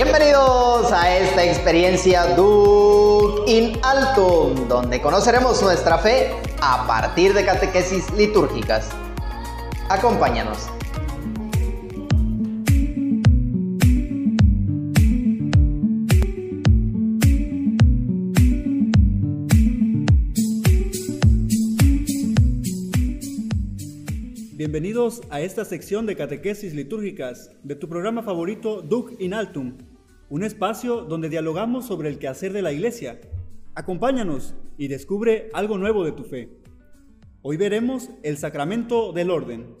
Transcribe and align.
Bienvenidos 0.00 0.92
a 0.92 1.12
esta 1.16 1.42
experiencia 1.42 2.36
Duc 2.36 3.48
in 3.48 3.80
Altum, 3.82 4.68
donde 4.68 5.02
conoceremos 5.02 5.60
nuestra 5.60 5.98
fe 5.98 6.40
a 6.62 6.86
partir 6.86 7.34
de 7.34 7.44
catequesis 7.44 8.08
litúrgicas. 8.12 8.90
Acompáñanos. 9.88 10.77
Bienvenidos 24.70 25.22
a 25.30 25.40
esta 25.40 25.64
sección 25.64 26.04
de 26.04 26.14
catequesis 26.14 26.74
litúrgicas 26.74 27.50
de 27.62 27.74
tu 27.74 27.88
programa 27.88 28.22
favorito 28.22 28.82
Duc 28.82 29.18
in 29.18 29.32
Altum, 29.32 29.78
un 30.28 30.44
espacio 30.44 31.04
donde 31.04 31.30
dialogamos 31.30 31.86
sobre 31.86 32.10
el 32.10 32.18
quehacer 32.18 32.52
de 32.52 32.60
la 32.60 32.70
iglesia. 32.70 33.18
Acompáñanos 33.74 34.54
y 34.76 34.88
descubre 34.88 35.48
algo 35.54 35.78
nuevo 35.78 36.04
de 36.04 36.12
tu 36.12 36.24
fe. 36.24 36.50
Hoy 37.40 37.56
veremos 37.56 38.10
el 38.22 38.36
sacramento 38.36 39.14
del 39.14 39.30
orden. 39.30 39.74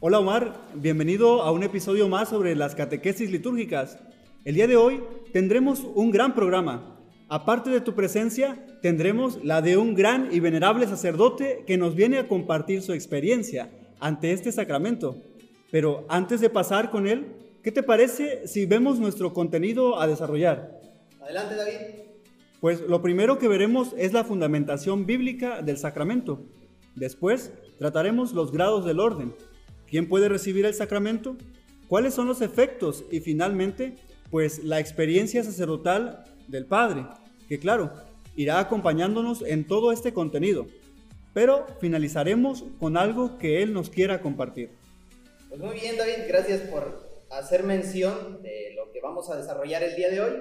Hola 0.00 0.18
Omar, 0.18 0.66
bienvenido 0.74 1.40
a 1.40 1.50
un 1.50 1.62
episodio 1.62 2.10
más 2.10 2.28
sobre 2.28 2.54
las 2.56 2.74
catequesis 2.74 3.30
litúrgicas. 3.30 3.98
El 4.44 4.54
día 4.54 4.66
de 4.66 4.76
hoy 4.76 5.02
tendremos 5.32 5.80
un 5.94 6.10
gran 6.10 6.34
programa 6.34 6.97
Aparte 7.30 7.68
de 7.68 7.82
tu 7.82 7.94
presencia, 7.94 8.64
tendremos 8.80 9.44
la 9.44 9.60
de 9.60 9.76
un 9.76 9.94
gran 9.94 10.32
y 10.32 10.40
venerable 10.40 10.86
sacerdote 10.86 11.62
que 11.66 11.76
nos 11.76 11.94
viene 11.94 12.16
a 12.16 12.26
compartir 12.26 12.80
su 12.80 12.94
experiencia 12.94 13.70
ante 14.00 14.32
este 14.32 14.50
sacramento. 14.50 15.16
Pero 15.70 16.06
antes 16.08 16.40
de 16.40 16.48
pasar 16.48 16.90
con 16.90 17.06
él, 17.06 17.26
¿qué 17.62 17.70
te 17.70 17.82
parece 17.82 18.46
si 18.48 18.64
vemos 18.64 18.98
nuestro 18.98 19.34
contenido 19.34 20.00
a 20.00 20.06
desarrollar? 20.06 20.80
Adelante, 21.20 21.54
David. 21.54 21.76
Pues 22.60 22.80
lo 22.80 23.02
primero 23.02 23.38
que 23.38 23.46
veremos 23.46 23.94
es 23.98 24.14
la 24.14 24.24
fundamentación 24.24 25.04
bíblica 25.04 25.60
del 25.60 25.76
sacramento. 25.76 26.40
Después 26.94 27.52
trataremos 27.78 28.32
los 28.32 28.52
grados 28.52 28.86
del 28.86 29.00
orden. 29.00 29.34
¿Quién 29.86 30.08
puede 30.08 30.30
recibir 30.30 30.64
el 30.64 30.72
sacramento? 30.72 31.36
¿Cuáles 31.88 32.14
son 32.14 32.26
los 32.26 32.40
efectos? 32.40 33.04
Y 33.10 33.20
finalmente, 33.20 33.96
pues 34.30 34.62
la 34.64 34.80
experiencia 34.80 35.42
sacerdotal 35.42 36.24
del 36.48 36.66
Padre, 36.66 37.06
que 37.48 37.58
claro, 37.58 37.92
irá 38.36 38.60
acompañándonos 38.60 39.42
en 39.42 39.66
todo 39.66 39.92
este 39.92 40.12
contenido. 40.12 40.66
Pero 41.34 41.66
finalizaremos 41.80 42.64
con 42.80 42.96
algo 42.96 43.38
que 43.38 43.62
Él 43.62 43.72
nos 43.72 43.90
quiera 43.90 44.20
compartir. 44.20 44.70
Pues 45.48 45.60
muy 45.60 45.74
bien, 45.74 45.96
David, 45.96 46.26
gracias 46.26 46.60
por 46.62 47.08
hacer 47.30 47.64
mención 47.64 48.42
de 48.42 48.74
lo 48.76 48.90
que 48.92 49.00
vamos 49.00 49.30
a 49.30 49.36
desarrollar 49.36 49.82
el 49.82 49.96
día 49.96 50.10
de 50.10 50.20
hoy. 50.20 50.32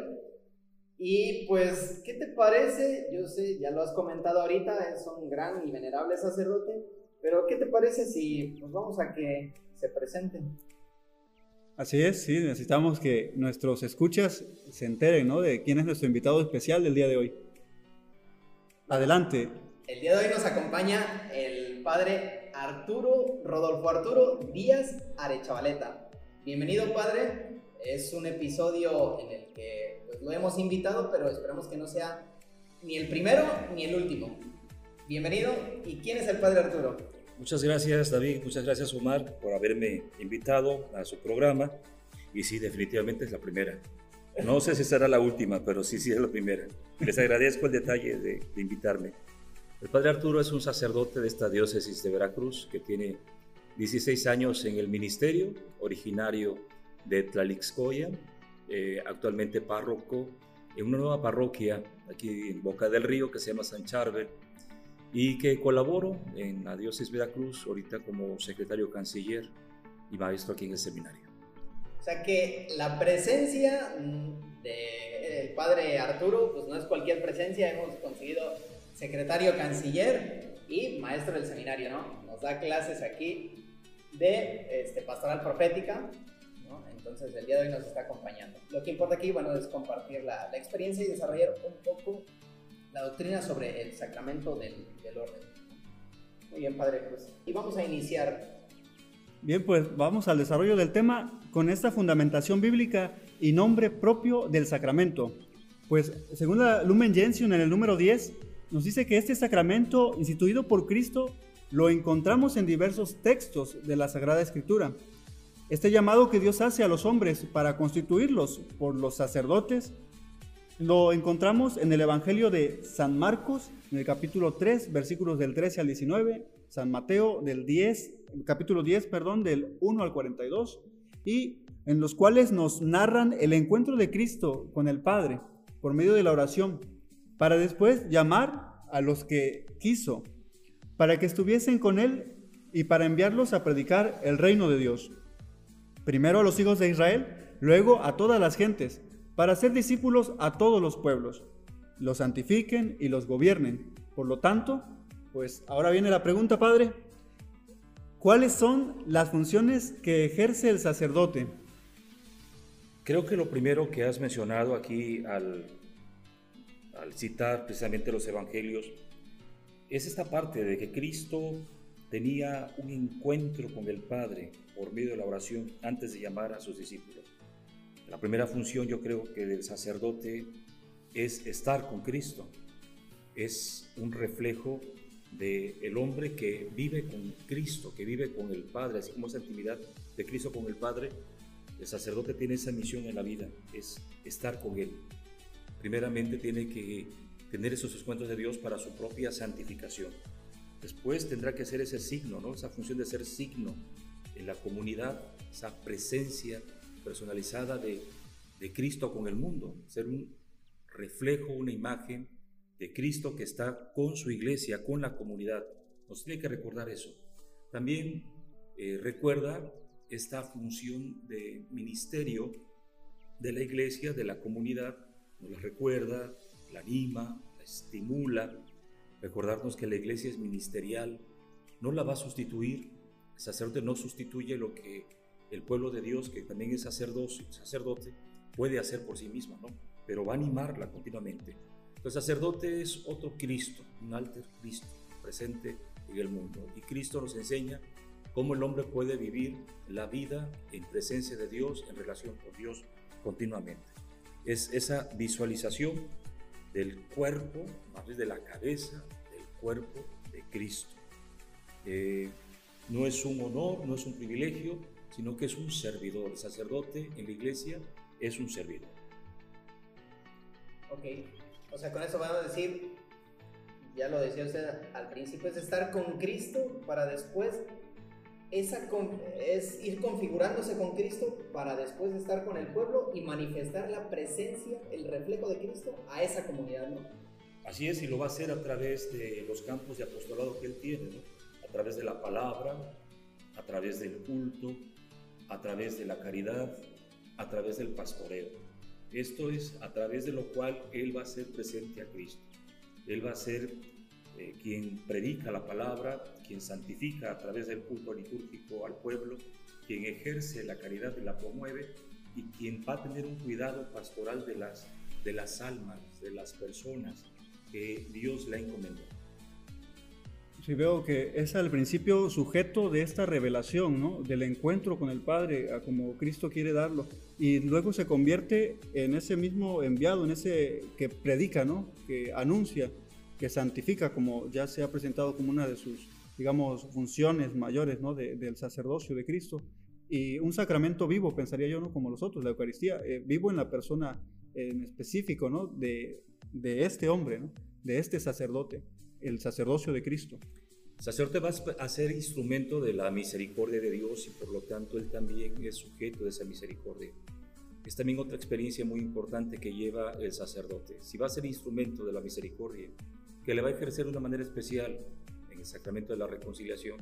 Y 0.98 1.46
pues, 1.48 2.02
¿qué 2.04 2.16
te 2.16 2.28
parece? 2.28 3.08
Yo 3.12 3.28
sé, 3.28 3.60
ya 3.60 3.70
lo 3.72 3.84
has 3.84 3.94
comentado 3.94 4.42
ahorita, 4.42 4.78
es 4.96 5.06
un 5.08 5.30
gran 5.30 5.68
y 5.68 5.72
venerable 5.72 6.18
sacerdote, 6.18 6.86
pero 7.22 7.46
¿qué 7.48 7.56
te 7.56 7.68
parece 7.68 8.06
si 8.06 8.60
nos 8.60 8.72
vamos 8.72 9.00
a 9.00 9.14
que 9.14 9.54
se 9.76 9.90
presenten? 9.90 10.58
Así 11.78 12.02
es, 12.02 12.23
sí, 12.23 12.39
necesitamos 12.39 13.00
que 13.00 13.33
nuestros 13.36 13.83
escuchas 13.83 14.44
se 14.72 14.86
enteren, 14.86 15.28
¿no? 15.28 15.42
De 15.42 15.61
quién 15.61 15.78
es 15.78 15.86
nuestro 15.86 16.08
invitado 16.08 16.42
especial 16.42 16.83
del 16.83 16.95
día 16.95 17.08
de 17.08 17.17
hoy. 17.17 17.36
Adelante. 18.89 19.50
El 19.86 20.02
día 20.02 20.17
de 20.17 20.25
hoy 20.25 20.33
nos 20.33 20.44
acompaña 20.44 21.30
el 21.31 21.83
padre 21.83 22.50
Arturo, 22.55 23.42
Rodolfo 23.45 23.88
Arturo 23.92 24.39
Díaz 24.52 25.03
Arechavaleta. 25.17 26.09
Bienvenido, 26.43 26.92
padre. 26.95 27.60
Es 27.86 28.11
un 28.11 28.26
episodio 28.26 29.20
en 29.20 29.32
el 29.32 29.54
que 29.54 30.02
pues, 30.08 30.20
lo 30.23 30.32
hemos 30.32 30.58
invitado, 30.58 31.11
pero 31.11 31.30
esperamos 31.30 31.67
que 31.67 31.77
no 31.77 31.87
sea 31.87 32.26
ni 32.82 32.98
el 32.98 33.08
primero 33.08 33.43
ni 33.76 33.83
el 33.83 33.93
último. 33.93 34.39
Bienvenido. 35.08 35.54
¿Y 35.86 35.98
quién 35.98 36.17
es 36.17 36.27
el 36.27 36.39
padre 36.39 36.61
Arturo? 36.61 37.17
Muchas 37.37 37.64
gracias 37.64 38.09
David, 38.09 38.43
muchas 38.43 38.64
gracias 38.64 38.93
Omar 38.95 39.37
por 39.39 39.53
haberme 39.53 40.03
invitado 40.20 40.89
a 40.95 41.05
su 41.05 41.17
programa. 41.20 41.71
Y 42.33 42.43
sí, 42.43 42.59
definitivamente 42.59 43.25
es 43.25 43.31
la 43.31 43.39
primera. 43.39 43.80
No 44.43 44.59
sé 44.59 44.75
si 44.75 44.83
será 44.83 45.08
la 45.08 45.20
última, 45.20 45.64
pero 45.64 45.83
sí, 45.83 45.99
sí 45.99 46.11
es 46.11 46.20
la 46.20 46.27
primera. 46.27 46.67
Les 46.99 47.17
agradezco 47.17 47.67
el 47.67 47.71
detalle 47.71 48.17
de, 48.17 48.43
invitarme. 48.55 49.14
El 49.81 49.89
padre 49.89 50.09
Arturo 50.09 50.39
es 50.42 50.52
un 50.52 50.61
sacerdote 50.61 51.20
de 51.20 51.27
esta 51.27 51.49
diócesis 51.49 52.02
de 52.03 52.09
Veracruz 52.09 52.67
que 52.71 52.80
tiene 52.80 53.17
16 53.77 54.27
años 54.27 54.65
en 54.65 54.77
el 54.77 54.87
ministerio, 54.87 55.54
originario 55.80 56.55
de 57.05 57.23
Tlalixcoya, 57.23 58.09
eh, 58.69 59.02
actualmente 59.05 59.61
párroco 59.61 60.27
en 60.75 60.87
una 60.87 60.98
nueva 60.98 61.21
parroquia 61.21 61.83
aquí 62.11 62.49
en 62.49 62.64
Boca 62.64 62.89
del 62.89 63.04
Río 63.04 63.31
que 63.31 63.39
se 63.39 63.52
llama 63.52 63.64
San 63.64 63.86
Charbel 63.86 64.27
y 65.14 65.38
que 65.38 65.60
colaboro 65.60 66.20
en 66.36 66.64
la 66.64 66.76
diócesis 66.76 67.12
Veracruz 67.12 67.66
ahorita 67.66 68.00
como 68.00 68.40
secretario 68.40 68.90
canciller 68.92 69.50
y 70.12 70.18
maestro 70.18 70.54
aquí 70.54 70.66
en 70.66 70.72
el 70.72 70.78
seminario. 70.78 71.28
O 72.00 72.04
sea 72.04 72.23
que 72.23 72.68
la 72.78 73.00
presencia 73.00 73.96
del 74.64 75.50
padre 75.56 76.00
Arturo, 76.00 76.54
pues 76.54 76.67
no 76.67 76.76
es 76.76 76.86
cualquier 76.86 77.22
presencia, 77.22 77.72
hemos 77.72 77.96
conseguido 77.96 78.54
secretario 78.94 79.56
canciller 79.58 80.56
y 80.67 81.00
maestro 81.00 81.34
del 81.34 81.46
seminario, 81.46 81.90
¿no? 81.90 82.23
Nos 82.26 82.42
da 82.42 82.60
clases 82.60 83.02
aquí 83.02 83.66
de 84.14 84.67
este, 84.82 85.02
pastoral 85.02 85.42
profética, 85.42 86.10
¿no? 86.67 86.84
Entonces 86.96 87.36
el 87.36 87.46
día 87.46 87.62
de 87.62 87.67
hoy 87.67 87.73
nos 87.73 87.86
está 87.86 88.02
acompañando. 88.02 88.60
Lo 88.70 88.84
que 88.84 88.92
importa 88.92 89.16
aquí, 89.16 89.32
bueno, 89.32 89.54
es 89.54 89.67
compartir 89.67 90.23
la, 90.23 90.50
la 90.52 90.58
experiencia 90.58 91.06
y 91.06 91.10
desarrollar 91.10 91.56
un 91.66 91.73
poco 91.84 92.23
la 92.98 93.10
doctrina 93.10 93.42
sobre 93.44 93.82
el 93.82 93.94
sacramento 93.94 94.56
del, 94.56 94.74
orden. 95.16 95.36
Muy 96.50 96.62
bien, 96.62 96.76
Padre 96.76 97.08
Cruz. 97.08 97.28
Y 97.46 97.54
vamos 97.54 97.78
a 97.78 97.84
iniciar. 97.84 98.58
Bien, 99.44 99.64
pues 99.64 99.96
vamos 99.96 100.28
al 100.28 100.40
desarrollo 100.40 100.76
del 100.76 100.92
tema 100.92 101.40
con 101.52 101.70
esta 101.70 101.92
fundamentación 101.92 102.60
bíblica 102.60 103.14
y 103.40 103.54
nombre 103.54 103.92
propio 103.92 104.48
del 104.48 104.66
sacramento. 104.66 105.32
Pues 105.88 106.12
según 106.34 106.58
la 106.58 106.82
Lumen 106.82 107.14
Gentium 107.14 107.54
en 107.54 107.62
el 107.62 107.70
número 107.70 107.98
10, 107.98 108.34
nos 108.72 108.84
dice 108.84 109.06
que 109.06 109.18
este 109.18 109.36
sacramento 109.36 110.16
instituido 110.18 110.68
por 110.68 110.88
Cristo 110.88 111.36
lo 111.70 111.90
encontramos 111.90 112.58
en 112.58 112.66
diversos 112.66 113.22
textos 113.22 113.78
de 113.86 113.96
la 113.96 114.08
Sagrada 114.08 114.42
Escritura. 114.42 114.94
Este 115.70 115.92
llamado 115.92 116.32
que 116.32 116.40
Dios 116.40 116.62
hace 116.62 116.84
a 116.84 116.88
los 116.88 117.06
hombres 117.06 117.46
para 117.46 117.78
constituirlos 117.78 118.60
por 118.80 118.96
los 118.96 119.18
sacerdotes 119.18 119.94
lo 120.80 121.11
encontramos 121.11 121.77
en 121.77 121.92
el 121.92 122.02
Evangelio 122.02 122.52
de 122.52 122.83
San 122.83 123.17
Marcos, 123.17 123.71
en 123.92 123.98
el 123.98 124.05
capítulo 124.05 124.54
3, 124.54 124.93
versículos 124.93 125.39
del 125.39 125.55
13 125.55 125.82
al 125.82 125.88
19, 125.88 126.45
San 126.67 126.92
Mateo 126.92 127.42
del 127.42 127.65
10, 127.65 128.13
capítulo 128.45 128.83
10, 128.83 129.07
perdón, 129.07 129.44
del 129.44 129.77
1 129.81 130.04
al 130.04 130.13
42, 130.13 130.81
y 131.25 131.63
en 131.88 132.00
los 132.00 132.13
cuales 132.13 132.51
nos 132.51 132.81
narran 132.81 133.33
el 133.39 133.54
encuentro 133.54 133.95
de 133.95 134.12
Cristo 134.12 134.69
con 134.74 134.88
el 134.88 135.01
Padre 135.01 135.39
por 135.81 135.94
medio 135.94 136.13
de 136.13 136.24
la 136.24 136.31
oración, 136.31 136.80
para 137.39 137.57
después 137.57 138.07
llamar 138.10 138.83
a 138.92 139.01
los 139.01 139.24
que 139.24 139.66
quiso, 139.80 140.24
para 140.95 141.18
que 141.18 141.25
estuviesen 141.25 141.80
con 141.80 141.98
Él 141.98 142.36
y 142.71 142.83
para 142.83 143.06
enviarlos 143.06 143.54
a 143.54 143.63
predicar 143.63 144.21
el 144.24 144.38
reino 144.38 144.69
de 144.69 144.77
Dios. 144.77 145.12
Primero 146.04 146.42
a 146.42 146.44
los 146.44 146.60
hijos 146.60 146.77
de 146.77 146.89
Israel, 146.89 147.27
luego 147.62 148.04
a 148.04 148.16
todas 148.16 148.39
las 148.39 148.56
gentes 148.56 149.01
para 149.38 149.56
ser 149.56 149.71
discípulos 149.71 150.33
a 150.39 150.57
todos 150.57 150.81
los 150.81 150.98
pueblos, 150.98 151.44
los 152.00 152.18
santifiquen 152.18 152.98
y 153.00 153.07
los 153.07 153.27
gobiernen. 153.27 153.94
Por 154.15 154.25
lo 154.25 154.39
tanto, 154.39 154.84
pues 155.31 155.63
ahora 155.68 155.92
viene 155.92 156.10
la 156.10 156.24
pregunta, 156.24 156.57
Padre, 156.57 156.92
¿cuáles 158.18 158.54
son 158.54 158.95
las 159.06 159.30
funciones 159.30 159.94
que 160.01 160.25
ejerce 160.25 160.72
el 160.72 160.80
sacerdote? 160.80 161.45
Creo 163.04 163.28
que 163.28 163.38
lo 163.38 163.51
primero 163.51 163.92
que 163.92 164.06
has 164.06 164.19
mencionado 164.19 164.74
aquí 164.74 165.24
al, 165.25 165.66
al 167.00 167.13
citar 167.13 167.68
precisamente 167.68 168.12
los 168.12 168.28
evangelios 168.28 168.88
es 169.92 170.07
esta 170.07 170.25
parte 170.25 170.63
de 170.63 170.80
que 170.80 170.92
Cristo 170.92 171.54
tenía 172.10 172.74
un 172.78 172.90
encuentro 172.90 173.72
con 173.72 173.88
el 173.88 174.00
Padre 174.00 174.50
por 174.75 174.92
medio 174.92 175.12
de 175.12 175.18
la 175.18 175.25
oración 175.25 175.74
antes 175.83 176.13
de 176.13 176.22
llamar 176.22 176.54
a 176.54 176.60
sus 176.60 176.80
discípulos. 176.80 177.37
La 178.09 178.19
primera 178.19 178.48
función 178.48 178.88
yo 178.88 179.01
creo 179.01 179.33
que 179.33 179.45
del 179.45 179.63
sacerdote 179.63 180.45
es 181.13 181.45
estar 181.45 181.89
con 181.89 182.01
Cristo. 182.01 182.48
Es 183.36 183.89
un 183.98 184.12
reflejo 184.13 184.80
del 185.31 185.75
el 185.81 185.98
hombre 185.98 186.33
que 186.33 186.69
vive 186.75 187.06
con 187.06 187.33
Cristo, 187.48 187.94
que 187.94 188.06
vive 188.06 188.33
con 188.33 188.51
el 188.51 188.63
Padre, 188.63 189.00
así 189.00 189.12
como 189.12 189.27
esa 189.27 189.39
intimidad 189.39 189.77
de 190.15 190.25
Cristo 190.25 190.51
con 190.51 190.65
el 190.68 190.75
Padre. 190.75 191.12
El 191.80 191.86
sacerdote 191.86 192.33
tiene 192.33 192.54
esa 192.54 192.71
misión 192.71 193.06
en 193.06 193.15
la 193.15 193.21
vida, 193.21 193.50
es 193.74 194.00
estar 194.24 194.62
con 194.62 194.80
Él. 194.80 194.92
Primeramente 195.80 196.38
tiene 196.38 196.69
que 196.69 197.07
tener 197.51 197.74
esos 197.74 197.94
encuentros 197.95 198.30
de 198.30 198.36
Dios 198.36 198.57
para 198.57 198.80
su 198.80 198.95
propia 198.95 199.31
santificación. 199.31 200.12
Después 200.81 201.27
tendrá 201.27 201.54
que 201.54 201.65
ser 201.65 201.81
ese 201.81 202.00
signo, 202.00 202.39
¿no? 202.39 202.54
esa 202.54 202.69
función 202.69 202.98
de 202.98 203.06
ser 203.06 203.25
signo 203.25 203.75
en 204.36 204.48
la 204.48 204.56
comunidad, 204.56 205.21
esa 205.51 205.75
presencia 205.81 206.62
personalizada 207.07 207.77
de, 207.77 208.01
Cristo 208.74 209.13
con 209.13 209.30
el 209.30 209.36
mundo, 209.36 209.75
ser 209.88 210.07
un 210.07 210.36
reflejo, 210.94 211.54
una 211.54 211.71
imagen 211.71 212.27
de 212.80 212.92
Cristo 212.92 213.33
que 213.33 213.44
está 213.44 213.94
con 213.94 214.18
su 214.18 214.30
iglesia, 214.30 214.83
con 214.83 215.00
la 215.00 215.15
comunidad. 215.15 215.63
Nos 216.09 216.25
tiene 216.25 216.42
que 216.42 216.50
recordar 216.50 216.89
eso. 216.89 217.15
También 217.71 218.25
eh, 218.77 219.00
recuerda 219.01 219.74
esta 220.09 220.44
función 220.44 221.25
de 221.27 221.65
ministerio 221.71 222.51
de 223.39 223.54
la 223.54 223.62
iglesia, 223.62 224.12
de 224.12 224.25
la 224.25 224.42
comunidad, 224.42 224.98
nos 225.39 225.51
la 225.51 225.59
recuerda, 225.59 226.38
la 226.74 226.81
anima, 226.81 227.42
la 227.57 227.63
estimula. 227.63 228.51
Recordarnos 229.21 229.77
que 229.77 229.88
la 229.88 229.95
iglesia 229.95 230.30
es 230.30 230.38
ministerial, 230.38 231.21
no 231.80 231.94
la 231.94 232.04
va 232.04 232.13
a 232.13 232.18
sustituir. 232.18 232.92
El 233.36 233.39
sacerdote 233.39 233.81
no 233.81 233.95
sustituye 233.95 234.57
lo 234.57 234.74
que 234.74 235.17
el 235.52 235.64
pueblo 235.64 235.90
de 235.90 236.02
Dios, 236.02 236.30
que 236.30 236.42
también 236.42 236.72
es 236.72 236.82
sacerdote, 236.82 237.46
sacerdote 237.50 238.14
puede 238.56 238.80
hacer 238.80 239.06
por 239.06 239.18
sí 239.18 239.30
misma, 239.30 239.58
¿no? 239.62 239.70
Pero 240.06 240.26
va 240.26 240.34
a 240.34 240.36
animarla 240.36 240.92
continuamente. 240.92 241.56
El 242.04 242.12
sacerdote 242.12 242.82
es 242.82 243.04
otro 243.06 243.34
Cristo, 243.38 243.84
un 244.02 244.14
alter 244.14 244.44
Cristo 244.62 244.88
presente 245.22 245.78
en 246.10 246.18
el 246.18 246.30
mundo. 246.30 246.66
Y 246.76 246.82
Cristo 246.82 247.22
nos 247.22 247.36
enseña 247.36 247.80
cómo 248.34 248.54
el 248.54 248.64
hombre 248.64 248.84
puede 248.84 249.18
vivir 249.18 249.58
la 249.90 250.06
vida 250.06 250.50
en 250.72 250.84
presencia 250.86 251.36
de 251.36 251.48
Dios, 251.48 251.84
en 251.90 251.96
relación 251.96 252.36
con 252.38 252.54
Dios 252.58 252.86
continuamente. 253.24 253.92
Es 254.46 254.72
esa 254.74 255.10
visualización 255.16 256.08
del 256.74 257.02
cuerpo, 257.08 257.66
más 257.94 258.06
bien 258.06 258.18
de 258.18 258.26
la 258.26 258.40
cabeza, 258.40 259.04
del 259.32 259.46
cuerpo 259.60 260.06
de 260.32 260.44
Cristo. 260.50 260.96
Eh, 261.86 262.30
no 262.90 263.06
es 263.06 263.26
un 263.26 263.42
honor, 263.42 263.86
no 263.86 263.96
es 263.96 264.06
un 264.06 264.14
privilegio, 264.14 264.78
sino 265.15 265.36
que 265.38 265.45
es 265.45 265.56
un 265.56 265.71
servidor. 265.71 266.31
El 266.31 266.38
sacerdote 266.38 267.09
en 267.18 267.25
la 267.25 267.31
iglesia 267.31 267.80
es 268.19 268.39
un 268.39 268.50
servidor. 268.50 268.89
Ok, 270.89 271.06
o 271.71 271.77
sea, 271.77 271.92
con 271.92 272.01
eso 272.01 272.18
vamos 272.18 272.38
a 272.38 272.44
decir, 272.44 272.94
ya 273.95 274.07
lo 274.07 274.19
decía 274.19 274.45
usted 274.45 274.94
al 274.94 275.09
principio, 275.09 275.50
es 275.50 275.57
estar 275.57 275.92
con 275.92 276.18
Cristo 276.18 276.81
para 276.86 277.06
después 277.06 277.56
esa 278.50 278.89
es 279.45 279.83
ir 279.83 280.00
configurándose 280.00 280.77
con 280.77 280.95
Cristo 280.95 281.38
para 281.51 281.75
después 281.75 282.13
estar 282.13 282.45
con 282.45 282.56
el 282.56 282.68
pueblo 282.68 283.12
y 283.13 283.19
manifestar 283.21 283.92
la 283.92 284.09
presencia, 284.09 284.80
el 284.89 285.04
reflejo 285.06 285.50
de 285.50 285.57
Cristo 285.57 286.06
a 286.09 286.24
esa 286.24 286.45
comunidad, 286.45 286.88
¿no? 286.88 287.01
Así 287.65 287.89
es, 287.89 288.01
y 288.01 288.07
lo 288.07 288.18
va 288.18 288.27
a 288.27 288.30
hacer 288.30 288.50
a 288.51 288.63
través 288.63 289.12
de 289.12 289.44
los 289.45 289.62
campos 289.63 289.98
de 289.98 290.06
apostolado 290.06 290.57
que 290.62 290.68
él 290.68 290.80
tiene, 290.80 291.09
¿no? 291.09 291.19
A 291.68 291.71
través 291.74 291.98
de 291.98 292.06
la 292.06 292.21
palabra, 292.21 292.77
a 293.57 293.62
través 293.63 294.00
del 294.00 294.19
culto, 294.19 294.74
a 295.50 295.62
través 295.62 295.98
de 295.98 296.06
la 296.06 296.20
caridad, 296.20 296.78
a 297.38 297.50
través 297.50 297.78
del 297.78 297.90
pastoreo. 297.90 298.50
Esto 299.12 299.50
es 299.50 299.78
a 299.82 299.94
través 299.94 300.26
de 300.26 300.34
lo 300.34 300.52
cual 300.52 300.82
él 300.92 301.16
va 301.16 301.22
a 301.22 301.26
ser 301.26 301.48
presente 301.48 302.02
a 302.02 302.06
Cristo. 302.06 302.42
Él 303.08 303.26
va 303.26 303.32
a 303.32 303.36
ser 303.36 303.74
eh, 304.38 304.56
quien 304.62 304.98
predica 305.08 305.52
la 305.52 305.66
palabra, 305.66 306.24
quien 306.46 306.62
santifica 306.62 307.32
a 307.32 307.38
través 307.38 307.68
del 307.68 307.82
culto 307.84 308.14
litúrgico 308.14 308.86
al 308.86 308.96
pueblo, 308.98 309.38
quien 309.88 310.06
ejerce 310.06 310.64
la 310.64 310.78
caridad 310.78 311.16
y 311.18 311.24
la 311.24 311.40
promueve 311.40 311.88
y 312.36 312.44
quien 312.58 312.84
va 312.88 312.94
a 312.94 313.04
tener 313.04 313.26
un 313.26 313.36
cuidado 313.38 313.92
pastoral 313.92 314.46
de 314.46 314.56
las, 314.56 314.88
de 315.24 315.34
las 315.34 315.62
almas, 315.62 316.22
de 316.22 316.32
las 316.32 316.54
personas 316.54 317.26
que 317.72 318.08
Dios 318.12 318.48
le 318.48 318.58
ha 318.58 318.60
encomendado. 318.60 319.17
Sí, 320.68 320.74
veo 320.74 321.02
que 321.02 321.31
es 321.36 321.56
al 321.56 321.72
principio 321.72 322.30
sujeto 322.30 322.90
de 322.90 323.02
esta 323.02 323.25
revelación, 323.25 324.02
¿no? 324.02 324.22
Del 324.22 324.44
encuentro 324.44 325.00
con 325.00 325.10
el 325.10 325.22
Padre, 325.22 325.72
a 325.72 325.80
como 325.80 326.18
Cristo 326.18 326.50
quiere 326.50 326.74
darlo. 326.74 327.08
Y 327.40 327.62
luego 327.62 327.94
se 327.94 328.06
convierte 328.06 328.78
en 328.94 329.16
ese 329.16 329.38
mismo 329.38 329.81
enviado, 329.81 330.25
en 330.25 330.31
ese 330.31 330.84
que 330.98 331.08
predica, 331.08 331.64
¿no? 331.64 331.90
Que 332.06 332.34
anuncia 332.36 332.92
que 333.40 333.48
santifica, 333.48 334.14
como 334.14 334.52
ya 334.52 334.68
se 334.68 334.84
ha 334.84 334.92
presentado 334.92 335.38
como 335.38 335.52
una 335.52 335.69
de 335.69 335.78
sus, 335.78 336.10
digamos, 336.38 336.86
funciones 336.92 337.56
mayores 337.56 338.02
¿no? 338.02 338.14
del 338.14 338.58
sacerdocio 338.58 339.16
de 339.16 339.24
Cristo. 339.24 339.62
Y 340.10 340.38
un 340.40 340.52
sacramento 340.52 341.08
vivo, 341.08 341.34
pensaría 341.34 341.69
yo, 341.69 341.80
¿no? 341.80 341.94
como 341.94 342.10
los 342.10 342.22
otros, 342.22 342.44
la 342.44 342.50
Eucaristía, 342.50 343.00
eh, 343.06 343.24
vivo 343.25 343.52
en 343.52 343.56
la 343.56 343.69
persona 343.69 344.19
en 344.54 344.84
específico 344.84 345.50
¿no? 345.50 345.68
de, 345.68 346.25
de 346.52 346.84
este 346.84 347.08
hombre, 347.08 347.40
¿no? 347.40 347.54
de 347.86 348.00
este 348.00 348.19
sacerdote, 348.19 348.84
el 349.22 349.40
sacerdocio 349.40 349.94
de 349.94 350.02
Cristo. 350.04 350.38
Sacerdote 351.00 351.40
va 351.40 351.50
a 351.50 351.90
ser 351.90 352.12
instrumento 352.12 352.81
de 352.81 352.94
la 352.94 353.12
misericordia 353.12 353.80
de 353.80 353.92
Dios 353.92 354.28
y 354.28 354.31
por 354.31 354.50
lo 354.50 354.62
tanto 354.62 354.98
él 354.98 355.10
también 355.10 355.64
es 355.64 355.75
sujeto 355.75 356.24
de 356.24 356.31
esa 356.31 356.44
misericordia. 356.44 357.12
Es 357.86 357.96
también 357.96 358.19
otra 358.19 358.36
experiencia 358.36 358.84
muy 358.84 359.00
importante 359.00 359.60
que 359.60 359.74
lleva 359.74 360.14
el 360.14 360.34
sacerdote. 360.34 360.98
Si 361.02 361.18
va 361.18 361.28
a 361.28 361.30
ser 361.30 361.46
instrumento 361.46 362.04
de 362.04 362.14
la 362.14 362.19
misericordia, 362.19 362.90
que 363.44 363.54
le 363.54 363.62
va 363.62 363.69
a 363.69 363.72
ejercer 363.72 364.06
de 364.06 364.12
una 364.12 364.19
manera 364.19 364.44
especial 364.44 365.00
en 365.52 365.60
el 365.60 365.66
sacramento 365.66 366.14
de 366.14 366.19
la 366.19 366.28
reconciliación, 366.28 366.98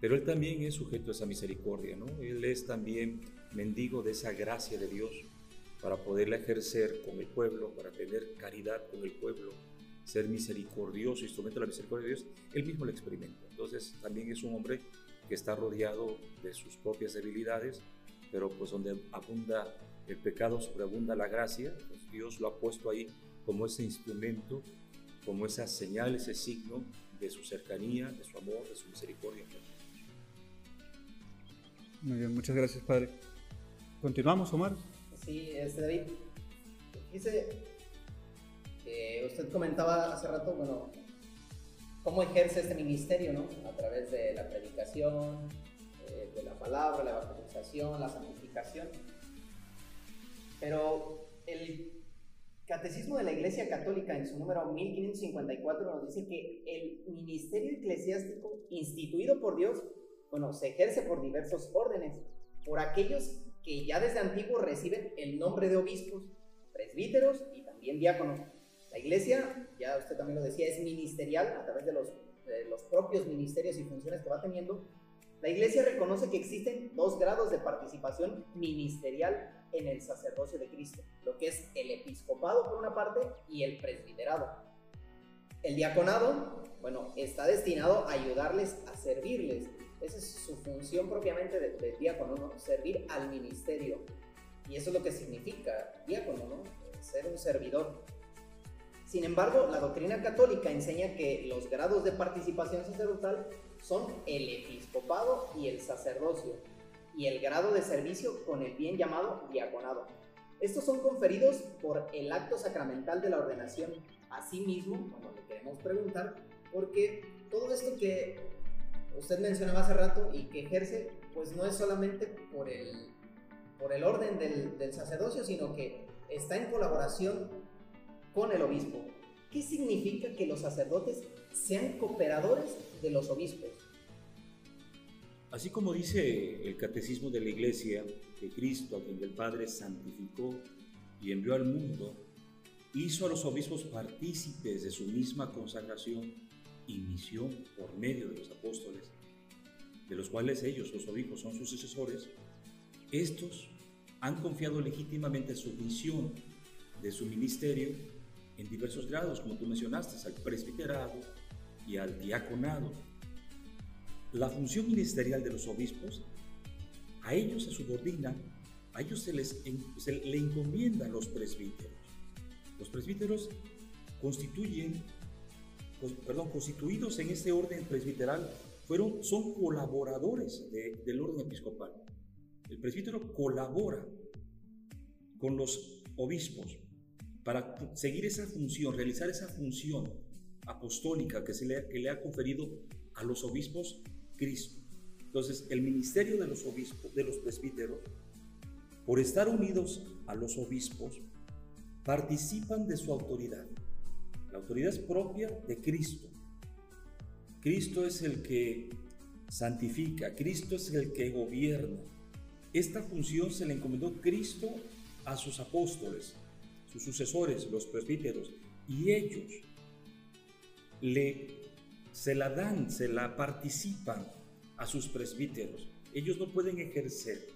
pero 0.00 0.14
él 0.14 0.24
también 0.24 0.62
es 0.62 0.74
sujeto 0.74 1.10
a 1.10 1.14
esa 1.14 1.26
misericordia, 1.26 1.94
¿no? 1.94 2.06
Él 2.22 2.42
es 2.44 2.66
también 2.66 3.20
mendigo 3.52 4.02
de 4.02 4.12
esa 4.12 4.32
gracia 4.32 4.78
de 4.78 4.88
Dios 4.88 5.10
para 5.82 5.96
poderla 5.96 6.36
ejercer 6.36 7.02
con 7.04 7.20
el 7.20 7.26
pueblo, 7.26 7.70
para 7.76 7.90
tener 7.90 8.34
caridad 8.36 8.82
con 8.90 9.04
el 9.04 9.12
pueblo, 9.12 9.52
ser 10.04 10.28
misericordioso, 10.28 11.24
instrumento 11.24 11.60
de 11.60 11.66
la 11.66 11.70
misericordia 11.70 12.08
de 12.08 12.14
Dios, 12.14 12.26
él 12.54 12.64
mismo 12.64 12.84
lo 12.84 12.90
experimenta. 12.90 13.46
Entonces 13.50 13.94
también 14.02 14.30
es 14.30 14.42
un 14.42 14.54
hombre 14.54 14.80
que 15.28 15.34
está 15.34 15.54
rodeado 15.54 16.16
de 16.42 16.52
sus 16.54 16.76
propias 16.76 17.14
debilidades, 17.14 17.80
pero 18.32 18.50
pues 18.50 18.70
donde 18.70 19.00
abunda 19.12 19.72
el 20.08 20.16
pecado, 20.16 20.60
sobreabunda 20.60 21.14
la 21.14 21.28
gracia, 21.28 21.72
pues 21.88 22.10
Dios 22.10 22.40
lo 22.40 22.48
ha 22.48 22.58
puesto 22.58 22.90
ahí 22.90 23.08
como 23.46 23.66
ese 23.66 23.82
instrumento 23.84 24.62
como 25.24 25.46
esa 25.46 25.66
señal, 25.66 26.14
ese 26.14 26.34
signo 26.34 26.82
de 27.20 27.30
su 27.30 27.44
cercanía, 27.44 28.10
de 28.10 28.24
su 28.24 28.36
amor, 28.38 28.68
de 28.68 28.74
su 28.74 28.88
misericordia. 28.88 29.44
Muy 32.02 32.18
bien, 32.18 32.34
muchas 32.34 32.56
gracias, 32.56 32.82
Padre. 32.82 33.10
Continuamos, 34.00 34.52
Omar. 34.52 34.74
Sí, 35.24 35.50
este 35.52 35.82
David. 35.82 36.00
Dice 37.12 37.48
usted 39.26 39.50
comentaba 39.52 40.12
hace 40.12 40.28
rato, 40.28 40.52
bueno, 40.52 40.90
cómo 42.02 42.22
ejerce 42.22 42.60
este 42.60 42.74
ministerio, 42.74 43.32
¿no? 43.32 43.48
A 43.68 43.76
través 43.76 44.10
de 44.10 44.34
la 44.34 44.48
predicación, 44.48 45.48
eh, 46.08 46.30
de 46.34 46.42
la 46.42 46.58
palabra, 46.58 47.04
la 47.04 47.10
evangelización, 47.10 48.00
la 48.00 48.08
santificación. 48.08 48.88
Pero 50.58 51.28
el 51.46 52.00
Catecismo 52.66 53.16
de 53.18 53.24
la 53.24 53.32
Iglesia 53.32 53.68
Católica 53.68 54.16
en 54.16 54.28
su 54.28 54.38
número 54.38 54.72
1554 54.72 55.84
nos 55.86 56.06
dice 56.06 56.28
que 56.28 56.62
el 56.66 57.02
ministerio 57.12 57.72
eclesiástico 57.72 58.52
instituido 58.70 59.40
por 59.40 59.56
Dios, 59.56 59.82
bueno, 60.30 60.52
se 60.52 60.68
ejerce 60.68 61.02
por 61.02 61.20
diversos 61.20 61.68
órdenes, 61.74 62.12
por 62.64 62.78
aquellos 62.78 63.42
que 63.64 63.84
ya 63.84 63.98
desde 63.98 64.20
antiguo 64.20 64.60
reciben 64.60 65.12
el 65.16 65.40
nombre 65.40 65.68
de 65.68 65.78
obispos, 65.78 66.22
presbíteros 66.72 67.42
y 67.52 67.62
también 67.62 67.98
diáconos. 67.98 68.40
La 68.90 68.98
Iglesia, 68.98 69.68
ya 69.78 69.96
usted 69.98 70.16
también 70.16 70.38
lo 70.38 70.44
decía, 70.44 70.66
es 70.66 70.80
ministerial 70.80 71.46
a 71.46 71.64
través 71.64 71.86
de 71.86 71.92
los, 71.92 72.12
los 72.68 72.82
propios 72.84 73.26
ministerios 73.26 73.76
y 73.76 73.84
funciones 73.84 74.22
que 74.22 74.28
va 74.28 74.40
teniendo. 74.40 74.88
La 75.40 75.48
Iglesia 75.48 75.84
reconoce 75.84 76.28
que 76.28 76.36
existen 76.36 76.94
dos 76.94 77.18
grados 77.18 77.50
de 77.50 77.58
participación 77.58 78.44
ministerial 78.54 79.68
en 79.72 79.88
el 79.88 80.02
sacerdocio 80.02 80.58
de 80.58 80.68
Cristo, 80.68 81.02
lo 81.24 81.36
que 81.36 81.48
es 81.48 81.68
el 81.74 81.90
episcopado 81.92 82.68
por 82.68 82.78
una 82.78 82.94
parte 82.94 83.20
y 83.48 83.62
el 83.62 83.78
presbiterado. 83.78 84.70
El 85.62 85.76
diaconado, 85.76 86.64
bueno, 86.80 87.12
está 87.16 87.46
destinado 87.46 88.08
a 88.08 88.12
ayudarles 88.12 88.76
a 88.92 88.96
servirles. 88.96 89.68
Esa 90.00 90.16
es 90.16 90.24
su 90.24 90.56
función 90.56 91.08
propiamente 91.08 91.60
de 91.60 91.96
diácono, 91.98 92.34
¿no? 92.34 92.58
Servir 92.58 93.06
al 93.10 93.28
ministerio. 93.28 94.00
Y 94.68 94.76
eso 94.76 94.90
es 94.90 94.94
lo 94.94 95.02
que 95.02 95.12
significa 95.12 96.02
diácono, 96.06 96.46
¿no? 96.46 96.62
Ser 97.02 97.26
un 97.26 97.36
servidor. 97.36 98.02
Sin 99.10 99.24
embargo, 99.24 99.66
la 99.68 99.80
doctrina 99.80 100.22
católica 100.22 100.70
enseña 100.70 101.16
que 101.16 101.44
los 101.48 101.68
grados 101.68 102.04
de 102.04 102.12
participación 102.12 102.84
sacerdotal 102.84 103.48
son 103.82 104.06
el 104.24 104.48
episcopado 104.48 105.50
y 105.56 105.66
el 105.66 105.80
sacerdocio, 105.80 106.52
y 107.16 107.26
el 107.26 107.40
grado 107.40 107.72
de 107.74 107.82
servicio 107.82 108.44
con 108.44 108.62
el 108.62 108.76
bien 108.76 108.96
llamado 108.96 109.48
diaconado. 109.50 110.06
Estos 110.60 110.84
son 110.84 111.00
conferidos 111.00 111.56
por 111.82 112.06
el 112.12 112.30
acto 112.30 112.56
sacramental 112.56 113.20
de 113.20 113.30
la 113.30 113.38
ordenación. 113.38 113.90
Asimismo, 114.30 115.10
como 115.10 115.32
le 115.32 115.42
queremos 115.42 115.76
preguntar, 115.78 116.36
porque 116.72 117.24
todo 117.50 117.74
esto 117.74 117.96
que 117.98 118.38
usted 119.18 119.40
mencionaba 119.40 119.80
hace 119.80 119.94
rato 119.94 120.30
y 120.32 120.44
que 120.44 120.60
ejerce, 120.60 121.10
pues 121.34 121.56
no 121.56 121.66
es 121.66 121.74
solamente 121.74 122.28
por 122.54 122.68
el, 122.68 123.08
por 123.76 123.92
el 123.92 124.04
orden 124.04 124.38
del, 124.38 124.78
del 124.78 124.92
sacerdocio, 124.92 125.42
sino 125.42 125.74
que 125.74 126.06
está 126.28 126.56
en 126.56 126.70
colaboración 126.70 127.50
con 128.34 128.52
el 128.52 128.62
obispo. 128.62 129.04
¿qué 129.50 129.62
significa 129.62 130.32
que 130.34 130.46
los 130.46 130.60
sacerdotes 130.60 131.22
sean 131.52 131.98
cooperadores 131.98 132.76
de 133.02 133.10
los 133.10 133.28
obispos? 133.28 133.70
Así 135.50 135.70
como 135.70 135.92
dice 135.92 136.66
el 136.68 136.76
catecismo 136.76 137.30
de 137.30 137.40
la 137.40 137.48
Iglesia, 137.48 138.04
que 138.38 138.50
Cristo, 138.50 138.96
a 138.96 139.04
quien 139.04 139.22
el 139.22 139.34
Padre 139.34 139.66
santificó 139.66 140.54
y 141.20 141.32
envió 141.32 141.54
al 141.54 141.64
mundo, 141.64 142.16
hizo 142.94 143.26
a 143.26 143.28
los 143.28 143.44
obispos 143.44 143.82
partícipes 143.84 144.84
de 144.84 144.90
su 144.90 145.04
misma 145.04 145.52
consagración 145.52 146.32
y 146.86 146.98
misión 146.98 147.64
por 147.76 147.96
medio 147.96 148.28
de 148.28 148.38
los 148.38 148.50
apóstoles, 148.50 149.10
de 150.08 150.14
los 150.14 150.30
cuales 150.30 150.62
ellos, 150.62 150.92
los 150.92 151.06
obispos, 151.08 151.40
son 151.40 151.54
sucesores, 151.54 152.28
estos 153.10 153.68
han 154.20 154.40
confiado 154.40 154.80
legítimamente 154.80 155.56
su 155.56 155.72
misión 155.72 156.32
de 157.02 157.10
su 157.10 157.26
ministerio 157.26 158.19
en 158.60 158.68
diversos 158.68 159.06
grados, 159.06 159.40
como 159.40 159.56
tú 159.56 159.66
mencionaste, 159.66 160.16
al 160.28 160.34
presbiterado 160.34 161.18
y 161.86 161.96
al 161.96 162.18
diaconado. 162.20 162.92
La 164.32 164.50
función 164.50 164.86
ministerial 164.86 165.42
de 165.42 165.50
los 165.50 165.66
obispos, 165.66 166.22
a 167.22 167.34
ellos 167.34 167.64
se 167.64 167.70
subordina, 167.70 168.36
a 168.92 169.00
ellos 169.00 169.22
se 169.22 169.32
les 169.32 169.62
se 169.96 170.12
le 170.12 170.36
encomienda 170.36 171.06
a 171.06 171.08
los 171.08 171.26
presbíteros. 171.26 171.92
Los 172.78 172.88
presbíteros 172.88 173.48
constituyen, 174.20 175.02
perdón, 176.26 176.50
constituidos 176.50 177.18
en 177.18 177.30
este 177.30 177.52
orden 177.52 177.84
presbiteral, 177.84 178.50
fueron, 178.86 179.24
son 179.24 179.54
colaboradores 179.54 180.70
del 180.70 181.20
orden 181.20 181.46
episcopal. 181.46 181.92
El 182.68 182.78
presbítero 182.78 183.32
colabora 183.34 184.04
con 185.40 185.56
los 185.56 186.02
obispos 186.16 186.79
para 187.52 187.74
seguir 187.94 188.24
esa 188.26 188.46
función, 188.46 188.94
realizar 188.94 189.28
esa 189.28 189.48
función 189.48 190.08
apostólica 190.68 191.42
que, 191.42 191.52
se 191.52 191.66
le, 191.66 191.82
le 191.92 192.08
ha 192.08 192.22
conferido 192.22 192.68
a 193.14 193.24
los 193.24 193.42
obispos 193.42 194.02
Cristo. 194.36 194.80
Entonces, 195.18 195.66
el 195.68 195.82
ministerio 195.82 196.38
de 196.38 196.46
los 196.46 196.64
obispos, 196.64 197.12
de 197.12 197.24
los 197.24 197.38
presbíteros, 197.38 197.98
por 199.04 199.18
estar 199.18 199.48
unidos 199.48 200.06
a 200.28 200.36
los 200.36 200.56
obispos, 200.58 201.20
participan 202.04 202.86
de 202.86 202.96
su 202.96 203.12
autoridad. 203.12 203.66
La 204.52 204.58
autoridad 204.58 204.90
es 204.90 205.00
propia 205.00 205.48
de 205.66 205.80
Cristo. 205.80 206.28
Cristo 207.60 208.06
es 208.06 208.22
el 208.22 208.42
que 208.42 208.90
santifica, 209.48 210.36
Cristo 210.36 210.76
es 210.76 210.94
el 210.94 211.12
que 211.12 211.30
gobierna. 211.30 211.98
Esta 212.72 213.02
función 213.02 213.50
se 213.50 213.66
le 213.66 213.74
encomendó 213.74 214.20
Cristo 214.20 214.72
a 215.24 215.36
sus 215.36 215.58
apóstoles, 215.58 216.36
sus 216.92 217.02
sucesores, 217.02 217.70
los 217.70 217.86
presbíteros, 217.86 218.52
y 218.88 219.12
ellos 219.12 219.52
le, 221.00 221.48
se 222.12 222.34
la 222.34 222.50
dan, 222.50 222.90
se 222.90 223.08
la 223.08 223.36
participan 223.36 224.26
a 224.76 224.86
sus 224.86 225.08
presbíteros. 225.08 225.88
Ellos 226.14 226.38
no 226.38 226.52
pueden 226.52 226.78
ejercer 226.78 227.46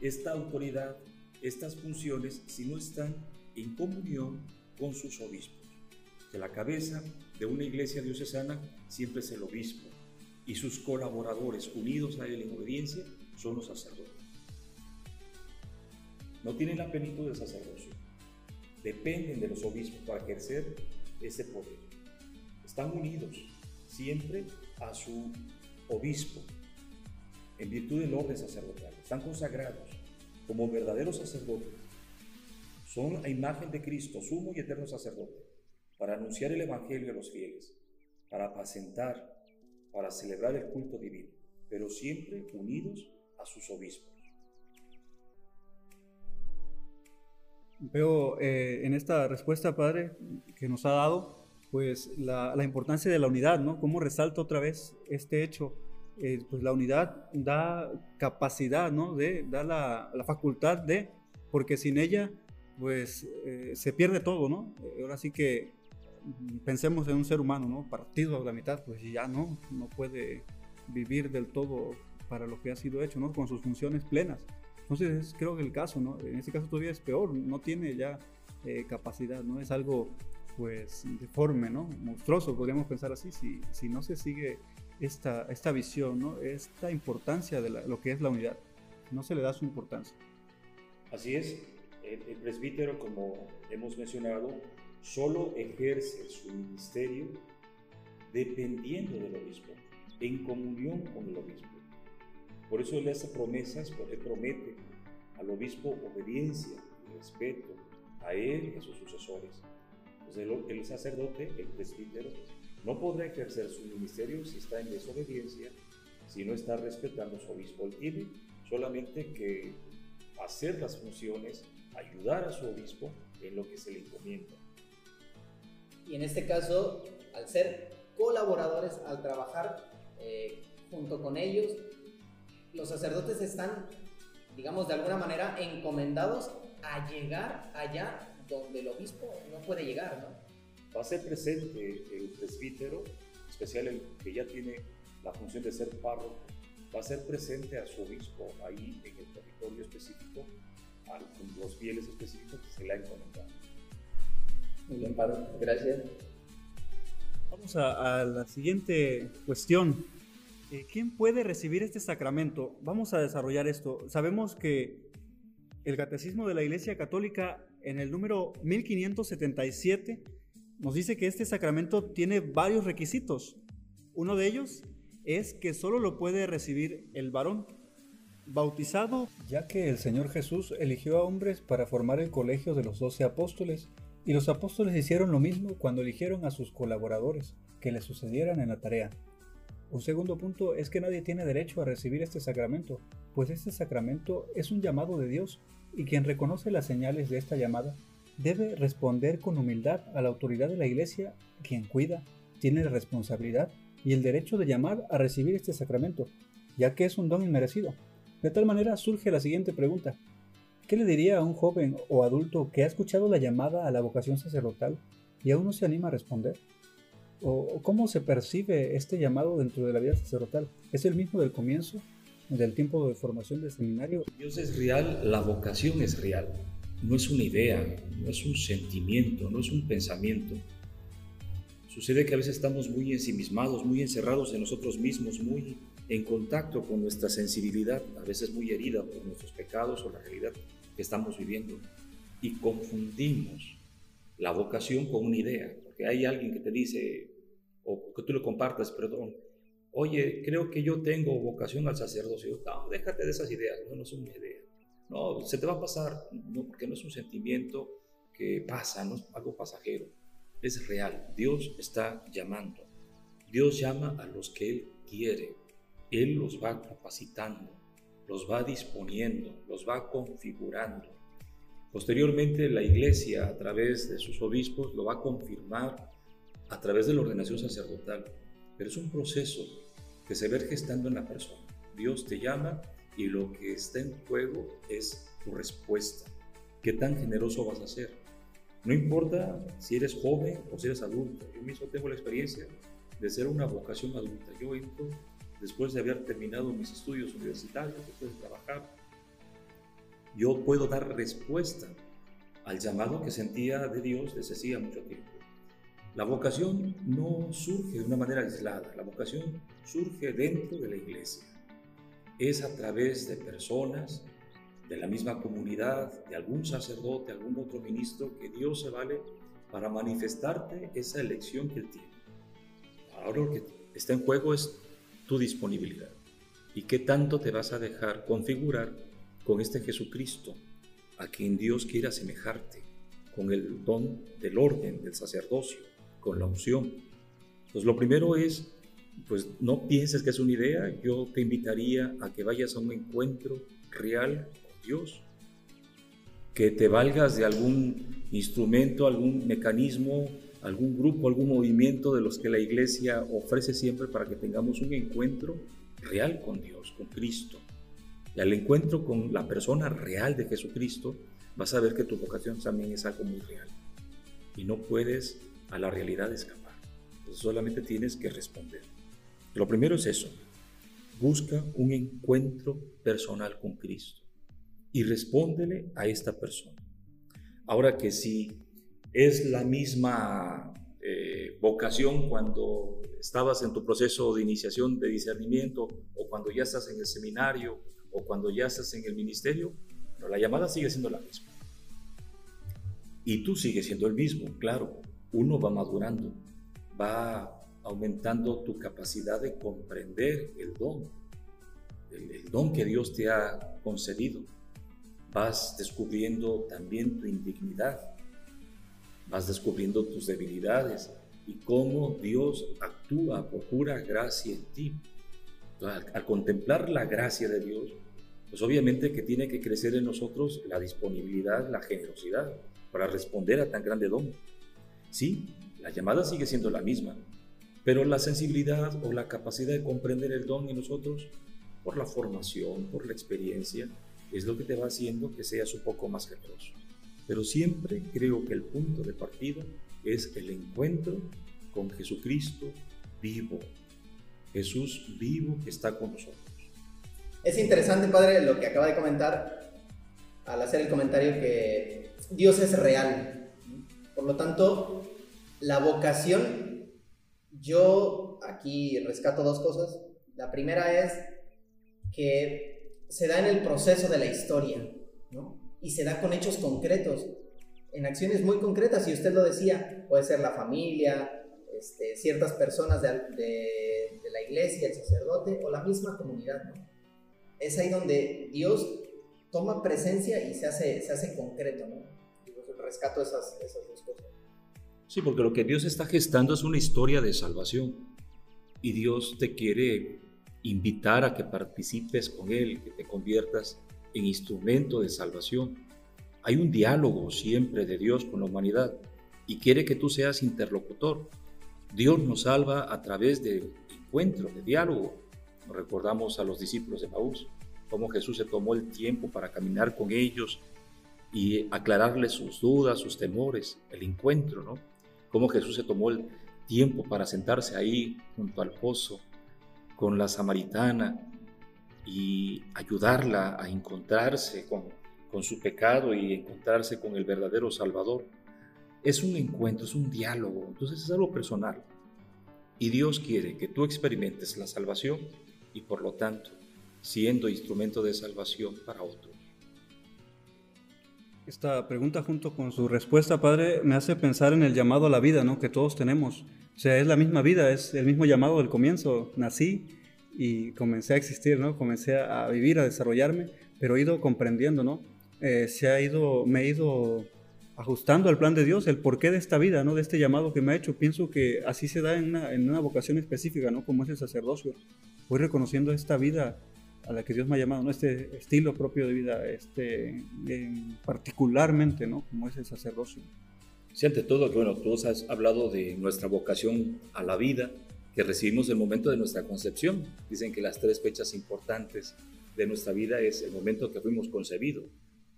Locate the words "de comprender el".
399.40-400.74, 429.74-430.46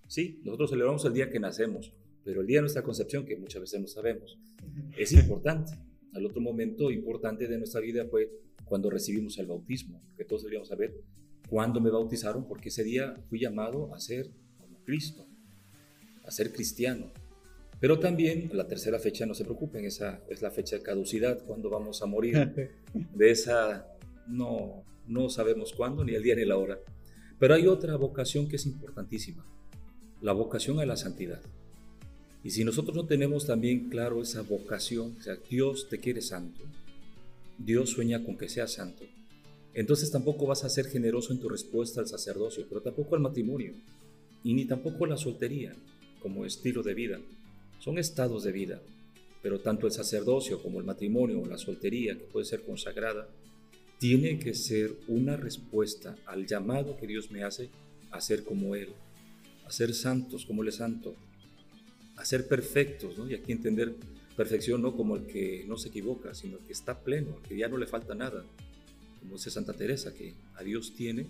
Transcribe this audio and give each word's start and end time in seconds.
Sí, 0.07 0.40
nosotros 0.44 0.70
celebramos 0.70 1.05
el 1.05 1.12
día 1.12 1.31
que 1.31 1.38
nacemos, 1.38 1.92
pero 2.24 2.40
el 2.40 2.46
día 2.46 2.59
de 2.59 2.62
nuestra 2.62 2.83
concepción, 2.83 3.24
que 3.24 3.37
muchas 3.37 3.61
veces 3.62 3.81
no 3.81 3.87
sabemos, 3.87 4.38
es 4.96 5.12
importante. 5.12 5.72
Al 6.14 6.26
otro 6.26 6.40
momento 6.40 6.90
importante 6.90 7.46
de 7.46 7.59
nuestra 7.59 7.81
vida 7.81 8.07
fue 8.07 8.31
cuando 8.64 8.90
recibimos 8.90 9.38
el 9.38 9.46
bautismo, 9.46 10.02
que 10.16 10.24
todos 10.24 10.42
deberíamos 10.42 10.68
saber 10.68 10.94
cuándo 11.48 11.81
me 11.81 11.90
bautizaron, 11.90 12.46
porque 12.46 12.68
ese 12.68 12.85
día 12.85 13.14
fui 13.28 13.40
llamado 13.40 13.94
a 13.94 14.00
ser 14.00 14.31
como 14.59 14.78
Cristo, 14.85 15.26
a 16.24 16.31
ser 16.31 16.52
cristiano. 16.52 17.12
Pero 17.81 18.00
también 18.00 18.50
la 18.52 18.66
tercera 18.66 18.98
fecha, 18.98 19.24
no 19.24 19.35
se 19.35 19.44
preocupen, 19.44 19.85
esa 19.85 20.22
es 20.28 20.42
la 20.42 20.50
fecha 20.50 20.76
de 20.76 20.83
caducidad, 20.83 21.44
cuando 21.46 21.70
vamos 21.70 22.02
a 22.02 22.07
morir. 22.07 22.52
De 23.14 23.31
esa 23.31 23.87
no, 24.26 24.85
no 25.07 25.28
sabemos 25.31 25.72
cuándo, 25.72 26.04
ni 26.04 26.14
el 26.14 26.22
día 26.22 26.35
ni 26.35 26.44
la 26.44 26.57
hora. 26.57 26.78
Pero 27.38 27.54
hay 27.54 27.66
otra 27.66 27.96
vocación 27.96 28.48
que 28.48 28.57
es 28.57 28.66
importantísima, 28.66 29.44
la 30.20 30.33
vocación 30.33 30.81
a 30.81 30.87
la 30.87 30.96
santidad. 30.96 31.40
Y 32.48 32.50
si 32.50 32.64
nosotros 32.64 32.96
no 32.96 33.04
tenemos 33.04 33.44
también 33.44 33.90
claro 33.90 34.22
esa 34.22 34.40
vocación, 34.40 35.14
o 35.20 35.22
sea, 35.22 35.37
Dios 35.50 35.87
te 35.90 35.98
quiere 35.98 36.22
santo, 36.22 36.64
Dios 37.58 37.90
sueña 37.90 38.24
con 38.24 38.38
que 38.38 38.48
seas 38.48 38.72
santo, 38.72 39.04
entonces 39.74 40.11
tampoco 40.11 40.46
vas 40.46 40.64
a 40.64 40.70
ser 40.70 40.87
generoso 40.87 41.34
en 41.34 41.40
tu 41.40 41.50
respuesta 41.50 42.00
al 42.00 42.06
sacerdocio, 42.06 42.64
pero 42.66 42.80
tampoco 42.80 43.14
al 43.16 43.20
matrimonio, 43.20 43.74
y 44.42 44.54
ni 44.54 44.64
tampoco 44.64 45.04
a 45.04 45.08
la 45.08 45.18
soltería 45.18 45.76
como 46.22 46.46
estilo 46.46 46.82
de 46.82 46.94
vida. 46.94 47.20
Son 47.80 47.98
estados 47.98 48.44
de 48.44 48.52
vida, 48.52 48.80
pero 49.42 49.61
tanto 49.61 49.87
el 49.87 49.92
sacerdocio 49.92 50.62
como 50.62 50.78
el 50.78 50.87
matrimonio 50.87 51.42
o 51.42 51.46
la 51.46 51.58
soltería, 51.58 52.16
que 52.16 52.24
puede 52.24 52.46
ser 52.46 52.62
consagrada, 52.62 53.28
tiene 53.98 54.38
que 54.38 54.54
ser 54.54 54.94
una 55.06 55.37
respuesta 55.37 56.16
al 56.24 56.46
llamado 56.46 56.96
que 56.96 57.06
Dios 57.06 57.30
me 57.30 57.42
hace 57.42 57.68
a 58.11 58.22
ser 58.22 58.42
como 58.42 58.74
Él, 58.74 58.88
a 59.66 59.70
ser 59.70 59.92
santos 59.92 60.46
como 60.46 60.62
Él 60.62 60.68
es 60.68 60.76
santo, 60.76 61.14
a 62.18 62.24
ser 62.24 62.48
perfectos, 62.48 63.16
¿no? 63.16 63.31
y 63.31 63.35
aquí 63.35 63.52
entender 63.52 63.94
perfección 64.37 64.83
no 64.83 64.96
como 64.96 65.16
el 65.16 65.26
que 65.26 65.64
no 65.66 65.76
se 65.76 65.88
equivoca, 65.88 66.35
sino 66.35 66.59
el 66.59 66.64
que 66.64 66.72
está 66.72 66.98
pleno, 66.98 67.37
el 67.37 67.48
que 67.48 67.57
ya 67.57 67.68
no 67.68 67.78
le 67.78 67.87
falta 67.87 68.14
nada, 68.14 68.44
como 69.20 69.35
dice 69.35 69.50
Santa 69.50 69.72
Teresa, 69.72 70.12
que 70.12 70.35
a 70.57 70.62
Dios 70.62 70.94
tiene, 70.94 71.26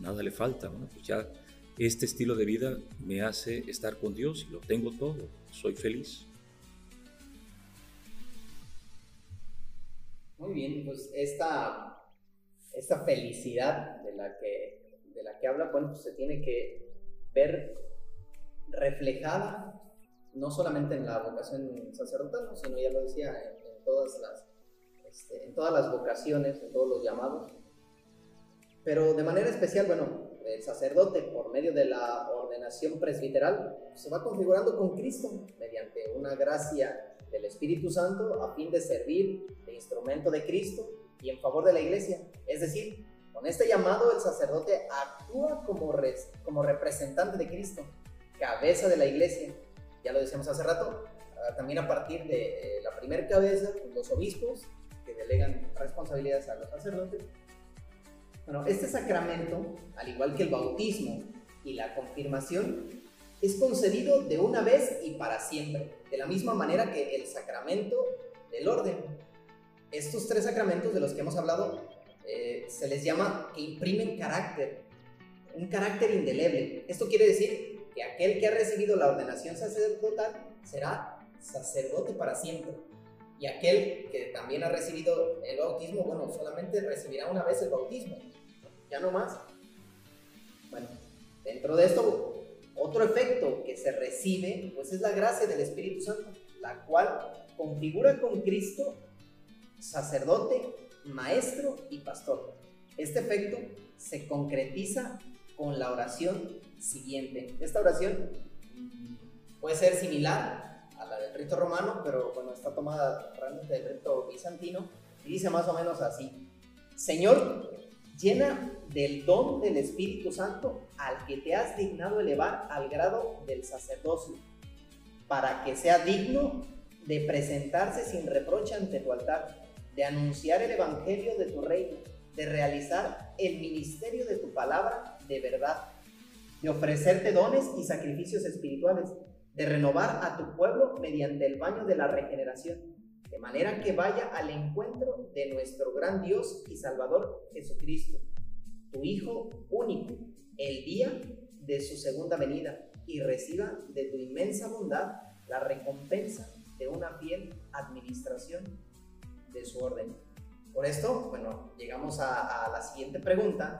nada 0.00 0.22
le 0.22 0.30
falta. 0.30 0.68
Bueno, 0.68 0.88
pues 0.92 1.04
ya 1.04 1.28
este 1.76 2.06
estilo 2.06 2.36
de 2.36 2.44
vida 2.44 2.78
me 3.04 3.22
hace 3.22 3.68
estar 3.68 3.96
con 3.96 4.14
Dios 4.14 4.46
y 4.48 4.52
lo 4.52 4.60
tengo 4.60 4.92
todo, 4.92 5.28
soy 5.50 5.74
feliz. 5.74 6.24
Muy 10.38 10.54
bien, 10.54 10.84
pues 10.84 11.10
esta, 11.14 12.00
esta 12.74 13.04
felicidad 13.04 14.02
de 14.02 14.14
la, 14.14 14.38
que, 14.38 14.82
de 15.14 15.22
la 15.24 15.38
que 15.38 15.46
habla, 15.48 15.70
bueno, 15.72 15.88
pues 15.90 16.02
se 16.02 16.12
tiene 16.12 16.42
que 16.42 16.92
ver 17.34 17.76
reflejada 18.68 19.82
no 20.34 20.50
solamente 20.50 20.96
en 20.96 21.06
la 21.06 21.18
vocación 21.18 21.94
sacerdotal, 21.94 22.50
sino 22.54 22.78
ya 22.78 22.90
lo 22.90 23.02
decía, 23.02 23.32
en 23.32 23.84
todas 23.84 24.18
las 24.20 24.52
este, 25.12 25.44
en 25.44 25.54
todas 25.54 25.72
las 25.72 25.92
vocaciones, 25.92 26.62
en 26.62 26.72
todos 26.72 26.88
los 26.88 27.04
llamados. 27.04 27.52
Pero 28.82 29.12
de 29.12 29.22
manera 29.22 29.50
especial, 29.50 29.86
bueno, 29.86 30.30
el 30.46 30.62
sacerdote, 30.62 31.22
por 31.22 31.52
medio 31.52 31.72
de 31.74 31.84
la 31.84 32.30
ordenación 32.30 32.98
presbiteral, 32.98 33.78
se 33.94 34.08
va 34.08 34.24
configurando 34.24 34.76
con 34.76 34.96
Cristo 34.96 35.46
mediante 35.58 36.12
una 36.16 36.34
gracia 36.34 37.14
del 37.30 37.44
Espíritu 37.44 37.90
Santo 37.90 38.42
a 38.42 38.54
fin 38.54 38.70
de 38.70 38.80
servir 38.80 39.46
de 39.66 39.74
instrumento 39.74 40.30
de 40.30 40.44
Cristo 40.44 40.88
y 41.20 41.28
en 41.28 41.38
favor 41.40 41.64
de 41.64 41.74
la 41.74 41.80
iglesia. 41.80 42.18
Es 42.46 42.60
decir, 42.60 43.06
con 43.32 43.46
este 43.46 43.68
llamado 43.68 44.12
el 44.12 44.20
sacerdote 44.20 44.88
actúa 44.90 45.62
como, 45.64 45.94
como 46.42 46.62
representante 46.62 47.36
de 47.36 47.48
Cristo, 47.48 47.82
cabeza 48.38 48.88
de 48.88 48.96
la 48.96 49.04
iglesia. 49.04 49.54
Ya 50.04 50.12
lo 50.12 50.20
decíamos 50.20 50.48
hace 50.48 50.62
rato, 50.62 51.04
ah, 51.36 51.54
también 51.56 51.78
a 51.78 51.88
partir 51.88 52.24
de 52.24 52.80
la 52.82 52.96
primera 52.96 53.26
cabeza, 53.28 53.70
los 53.94 54.10
obispos, 54.10 54.62
que 55.04 55.14
delegan 55.14 55.70
responsabilidades 55.74 56.48
a 56.48 56.54
los 56.56 56.70
sacerdotes. 56.70 57.22
Bueno, 58.44 58.66
este 58.66 58.88
sacramento, 58.88 59.76
al 59.96 60.08
igual 60.08 60.34
que 60.34 60.44
el 60.44 60.48
bautismo 60.50 61.22
y 61.64 61.74
la 61.74 61.94
confirmación, 61.94 62.88
es 63.40 63.56
concedido 63.56 64.22
de 64.22 64.38
una 64.38 64.60
vez 64.62 64.98
y 65.04 65.12
para 65.12 65.40
siempre, 65.40 65.90
de 66.10 66.16
la 66.16 66.26
misma 66.26 66.54
manera 66.54 66.92
que 66.92 67.16
el 67.16 67.26
sacramento 67.26 67.96
del 68.50 68.68
orden. 68.68 68.96
Estos 69.90 70.28
tres 70.28 70.44
sacramentos 70.44 70.94
de 70.94 71.00
los 71.00 71.12
que 71.12 71.20
hemos 71.20 71.36
hablado 71.36 71.88
eh, 72.26 72.66
se 72.68 72.88
les 72.88 73.02
llama 73.02 73.50
que 73.54 73.60
imprimen 73.60 74.16
carácter, 74.16 74.82
un 75.54 75.66
carácter 75.66 76.12
indeleble. 76.12 76.84
Esto 76.88 77.08
quiere 77.08 77.26
decir 77.26 77.71
que 77.94 78.02
aquel 78.02 78.40
que 78.40 78.46
ha 78.46 78.50
recibido 78.52 78.96
la 78.96 79.08
ordenación 79.08 79.56
sacerdotal 79.56 80.32
será 80.64 81.18
sacerdote 81.40 82.12
para 82.12 82.34
siempre. 82.34 82.72
Y 83.38 83.46
aquel 83.46 84.08
que 84.10 84.30
también 84.32 84.62
ha 84.62 84.68
recibido 84.68 85.42
el 85.44 85.58
bautismo, 85.58 86.04
bueno, 86.04 86.32
solamente 86.32 86.80
recibirá 86.80 87.30
una 87.30 87.42
vez 87.42 87.60
el 87.62 87.70
bautismo, 87.70 88.16
ya 88.90 89.00
no 89.00 89.10
más. 89.10 89.36
Bueno, 90.70 90.88
dentro 91.42 91.76
de 91.76 91.86
esto, 91.86 92.44
otro 92.76 93.04
efecto 93.04 93.64
que 93.64 93.76
se 93.76 93.92
recibe, 93.92 94.72
pues 94.74 94.92
es 94.92 95.00
la 95.00 95.10
gracia 95.10 95.46
del 95.46 95.60
Espíritu 95.60 96.02
Santo, 96.02 96.30
la 96.60 96.86
cual 96.86 97.46
configura 97.56 98.20
con 98.20 98.40
Cristo 98.42 98.96
sacerdote, 99.80 100.62
maestro 101.04 101.76
y 101.90 101.98
pastor. 101.98 102.54
Este 102.96 103.18
efecto 103.18 103.58
se 103.96 104.26
concretiza 104.28 105.18
con 105.56 105.78
la 105.78 105.90
oración 105.92 106.58
siguiente. 106.80 107.54
Esta 107.60 107.80
oración 107.80 108.30
puede 109.60 109.76
ser 109.76 109.94
similar 109.94 110.88
a 110.98 111.06
la 111.06 111.18
del 111.18 111.34
rito 111.34 111.56
romano, 111.56 112.00
pero 112.04 112.32
bueno, 112.34 112.52
está 112.52 112.74
tomada 112.74 113.32
realmente 113.38 113.72
del 113.74 113.94
rito 113.94 114.28
bizantino, 114.28 114.86
y 115.24 115.32
dice 115.32 115.50
más 115.50 115.68
o 115.68 115.72
menos 115.72 116.00
así, 116.00 116.48
Señor, 116.96 117.70
llena 118.18 118.72
del 118.92 119.24
don 119.24 119.60
del 119.60 119.76
Espíritu 119.76 120.32
Santo 120.32 120.80
al 120.98 121.24
que 121.26 121.38
te 121.38 121.54
has 121.54 121.76
dignado 121.76 122.20
elevar 122.20 122.68
al 122.70 122.88
grado 122.88 123.42
del 123.46 123.64
sacerdocio, 123.64 124.34
para 125.28 125.64
que 125.64 125.76
sea 125.76 126.04
digno 126.04 126.66
de 127.06 127.20
presentarse 127.20 128.04
sin 128.04 128.26
reproche 128.26 128.74
ante 128.74 129.00
tu 129.00 129.12
altar, 129.12 129.62
de 129.96 130.04
anunciar 130.04 130.62
el 130.62 130.70
Evangelio 130.70 131.36
de 131.38 131.46
tu 131.46 131.60
reino, 131.60 131.98
de 132.36 132.46
realizar 132.46 133.34
el 133.38 133.58
ministerio 133.60 134.24
de 134.26 134.36
tu 134.36 134.52
palabra 134.52 135.11
de 135.28 135.40
verdad, 135.40 135.92
de 136.60 136.68
ofrecerte 136.68 137.32
dones 137.32 137.70
y 137.78 137.84
sacrificios 137.84 138.44
espirituales, 138.44 139.12
de 139.54 139.66
renovar 139.66 140.20
a 140.22 140.36
tu 140.36 140.56
pueblo 140.56 140.98
mediante 141.00 141.46
el 141.46 141.58
baño 141.58 141.84
de 141.84 141.96
la 141.96 142.08
regeneración, 142.08 142.78
de 143.30 143.38
manera 143.38 143.80
que 143.80 143.92
vaya 143.92 144.28
al 144.28 144.50
encuentro 144.50 145.30
de 145.34 145.52
nuestro 145.52 145.92
gran 145.92 146.22
Dios 146.22 146.64
y 146.68 146.76
Salvador 146.76 147.48
Jesucristo, 147.52 148.18
tu 148.90 149.02
Hijo 149.02 149.50
único, 149.70 150.14
el 150.58 150.84
día 150.84 151.20
de 151.60 151.80
su 151.80 151.96
segunda 151.96 152.36
venida, 152.36 152.78
y 153.06 153.20
reciba 153.20 153.78
de 153.88 154.04
tu 154.04 154.16
inmensa 154.16 154.68
bondad 154.68 155.16
la 155.48 155.60
recompensa 155.60 156.48
de 156.78 156.88
una 156.88 157.18
fiel 157.18 157.54
administración 157.72 158.64
de 159.52 159.64
su 159.64 159.78
orden. 159.78 160.16
Por 160.72 160.86
esto, 160.86 161.28
bueno, 161.28 161.74
llegamos 161.76 162.18
a, 162.20 162.70
la 162.72 162.80
siguiente 162.80 163.20
pregunta, 163.20 163.78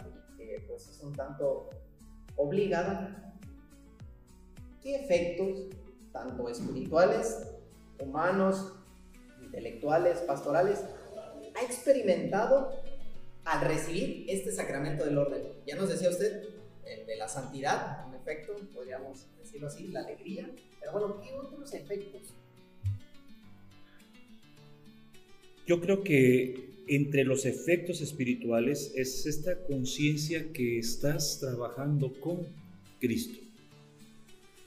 pues 0.66 0.88
es 0.88 1.00
un 1.02 1.12
tanto 1.12 1.70
obligada. 2.36 3.34
¿Qué 4.82 4.96
efectos, 4.96 5.68
tanto 6.12 6.48
espirituales, 6.48 7.38
humanos, 7.98 8.74
intelectuales, 9.42 10.18
pastorales, 10.20 10.84
ha 11.54 11.62
experimentado 11.62 12.72
al 13.44 13.60
recibir 13.66 14.26
este 14.28 14.52
sacramento 14.52 15.04
del 15.04 15.18
orden? 15.18 15.42
Ya 15.66 15.76
nos 15.76 15.88
decía 15.88 16.10
usted, 16.10 16.48
el 16.84 17.06
de 17.06 17.16
la 17.16 17.28
santidad, 17.28 18.08
en 18.08 18.14
efecto, 18.14 18.54
podríamos 18.74 19.26
decirlo 19.38 19.68
así, 19.68 19.88
la 19.88 20.00
alegría, 20.00 20.50
pero 20.80 20.92
bueno, 20.92 21.20
¿qué 21.20 21.32
otros 21.32 21.72
efectos 21.74 22.34
Yo 25.66 25.80
creo 25.80 26.02
que 26.02 26.71
entre 26.88 27.24
los 27.24 27.44
efectos 27.44 28.00
espirituales 28.00 28.92
es 28.96 29.26
esta 29.26 29.62
conciencia 29.64 30.52
que 30.52 30.78
estás 30.78 31.38
trabajando 31.40 32.12
con 32.20 32.46
Cristo. 33.00 33.38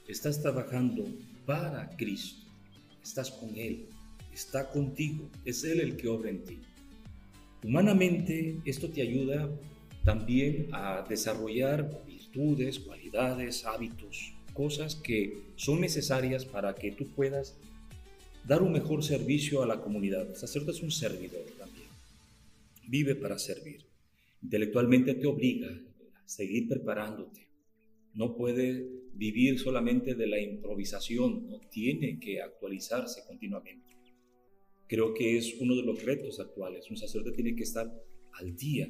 Estás 0.08 0.40
trabajando 0.40 1.04
para 1.44 1.90
Cristo. 1.96 2.46
Estás 3.02 3.30
con 3.30 3.56
Él. 3.56 3.86
Está 4.32 4.70
contigo. 4.70 5.28
Es 5.44 5.64
Él 5.64 5.80
el 5.80 5.96
que 5.96 6.08
obra 6.08 6.30
en 6.30 6.44
ti. 6.44 6.58
Humanamente 7.64 8.58
esto 8.64 8.88
te 8.88 9.02
ayuda 9.02 9.50
también 10.04 10.68
a 10.72 11.04
desarrollar 11.08 12.04
virtudes, 12.06 12.78
cualidades, 12.78 13.64
hábitos, 13.64 14.34
cosas 14.52 14.94
que 14.94 15.42
son 15.56 15.80
necesarias 15.80 16.44
para 16.44 16.74
que 16.74 16.92
tú 16.92 17.08
puedas 17.08 17.56
dar 18.46 18.62
un 18.62 18.72
mejor 18.72 19.02
servicio 19.02 19.62
a 19.62 19.66
la 19.66 19.80
comunidad. 19.80 20.28
El 20.28 20.36
sacerdote 20.36 20.72
es 20.72 20.82
un 20.82 20.92
servidor 20.92 21.44
también. 21.58 21.75
Vive 22.88 23.16
para 23.16 23.38
servir. 23.38 23.86
Intelectualmente 24.42 25.14
te 25.14 25.26
obliga 25.26 25.68
a 26.14 26.28
seguir 26.28 26.68
preparándote. 26.68 27.48
No 28.14 28.36
puede 28.36 28.88
vivir 29.14 29.58
solamente 29.58 30.14
de 30.14 30.26
la 30.26 30.40
improvisación, 30.40 31.48
no 31.48 31.60
tiene 31.70 32.18
que 32.20 32.40
actualizarse 32.40 33.22
continuamente. 33.26 33.96
Creo 34.88 35.14
que 35.14 35.36
es 35.36 35.56
uno 35.60 35.74
de 35.74 35.82
los 35.82 36.04
retos 36.04 36.38
actuales. 36.38 36.88
Un 36.90 36.96
sacerdote 36.96 37.32
tiene 37.32 37.56
que 37.56 37.64
estar 37.64 37.92
al 38.34 38.56
día. 38.56 38.88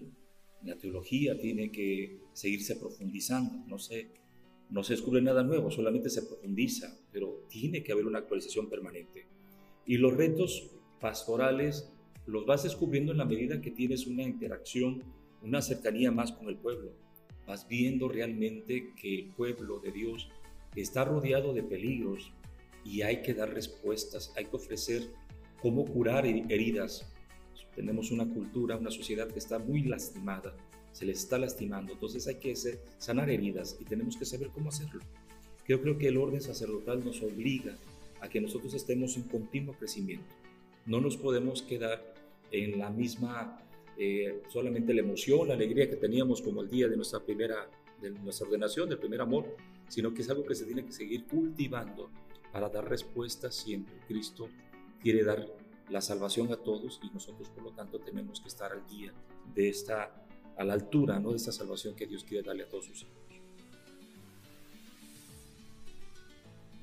La 0.63 0.77
teología 0.77 1.39
tiene 1.39 1.71
que 1.71 2.21
seguirse 2.33 2.77
profundizando. 2.77 3.67
No 3.67 3.79
se, 3.79 4.11
no 4.69 4.85
se 4.85 4.93
descubre 4.95 5.23
nada 5.23 5.43
nuevo, 5.43 5.71
solamente 5.71 6.11
se 6.11 6.23
profundiza, 6.23 6.99
pero 7.13 7.47
tiene 7.49 7.83
que 7.83 7.93
haber 7.93 8.07
una 8.07 8.19
actualización 8.19 8.69
permanente. 8.69 9.27
Y 9.87 9.97
los 9.97 10.15
retos 10.15 10.71
pastorales 11.01 11.91
los 12.27 12.45
vas 12.45 12.65
descubriendo 12.65 13.13
en 13.13 13.19
la 13.19 13.25
medida 13.25 13.61
que 13.61 13.71
tienes 13.71 14.07
una 14.07 14.23
interacción, 14.23 15.03
una 15.43 15.63
cercanía 15.63 16.11
más 16.11 16.33
con 16.33 16.49
el 16.49 16.57
pueblo. 16.57 16.93
Vas 17.47 17.69
viendo 17.69 18.09
realmente 18.09 18.93
que 19.01 19.21
el 19.21 19.27
pueblo 19.29 19.79
de 19.79 19.93
Dios 19.93 20.29
está 20.75 21.05
rodeado 21.05 21.55
de 21.55 21.63
peligros 21.63 22.33
y 22.85 23.03
hay 23.03 23.23
que 23.23 23.35
dar 23.35 23.55
respuestas, 23.55 24.33
hay 24.37 24.47
que 24.47 24.57
ofrecer 24.57 25.11
cómo 25.63 25.85
curar 25.85 26.27
heridas. 26.27 27.13
Tenemos 27.75 28.11
una 28.11 28.29
cultura, 28.29 28.77
una 28.77 28.91
sociedad 28.91 29.29
que 29.29 29.39
está 29.39 29.59
muy 29.59 29.83
lastimada, 29.83 30.55
se 30.93 31.05
les 31.05 31.19
está 31.19 31.39
lastimando, 31.39 31.93
entonces 31.93 32.27
hay 32.27 32.37
que 32.37 32.55
sanar 32.99 33.31
heridas 33.31 33.77
y 33.81 33.85
tenemos 33.85 34.17
que 34.17 34.25
saber 34.25 34.49
cómo 34.49 34.71
hacerlo. 34.71 35.01
Yo 35.69 35.81
creo 35.83 35.99
que 35.99 36.09
el 36.09 36.17
orden 36.17 36.41
sacerdotal 36.41 37.05
nos 37.05 37.23
obliga 37.23 37.77
a 38.21 38.29
que 38.29 38.41
nosotros 38.41 38.73
estemos 38.75 39.17
en 39.17 39.25
continuo 39.25 39.75
crecimiento. 39.75 40.35
No 40.87 41.01
nos 41.01 41.17
podemos 41.17 41.63
quedar 41.63 42.16
en 42.51 42.79
la 42.79 42.91
misma, 42.91 43.61
eh, 43.99 44.43
solamente 44.49 44.95
la 44.95 45.01
emoción, 45.01 45.49
la 45.49 45.55
alegría 45.55 45.89
que 45.89 45.97
teníamos 45.97 46.43
como 46.43 46.63
el 46.63 46.69
día 46.69 46.89
de 46.89 46.97
nuestra 46.97 47.21
primera, 47.21 47.69
de 48.01 48.11
nuestra 48.11 48.47
ordenación, 48.47 48.89
del 48.89 48.99
primer 48.99 49.21
amor, 49.21 49.57
sino 49.89 50.13
que 50.13 50.23
es 50.23 50.31
algo 50.31 50.45
que 50.45 50.55
se 50.55 50.65
tiene 50.65 50.85
que 50.85 50.93
seguir 50.93 51.27
cultivando 51.27 52.11
para 52.53 52.69
dar 52.69 52.89
respuesta 52.89 53.51
siempre. 53.51 53.95
Cristo 54.07 54.49
quiere 55.03 55.23
dar 55.25 55.47
la 55.91 56.01
salvación 56.01 56.53
a 56.53 56.57
todos 56.57 57.01
y 57.03 57.11
nosotros 57.11 57.49
por 57.51 57.63
lo 57.63 57.71
tanto 57.71 58.01
tenemos 58.01 58.41
que 58.41 58.49
estar 58.49 58.73
al 58.73 58.87
día 58.87 59.13
de 59.55 59.69
esta, 59.69 60.27
a 60.57 60.65
la 60.65 60.73
altura 60.73 61.21
¿no? 61.21 61.31
de 61.31 61.37
esta 61.37 61.53
salvación 61.53 61.95
que 61.95 62.07
Dios 62.07 62.25
quiere 62.25 62.43
darle 62.47 62.65
a 62.65 62.69
todos 62.69 62.87
sus 62.87 63.03
hijos. 63.03 63.27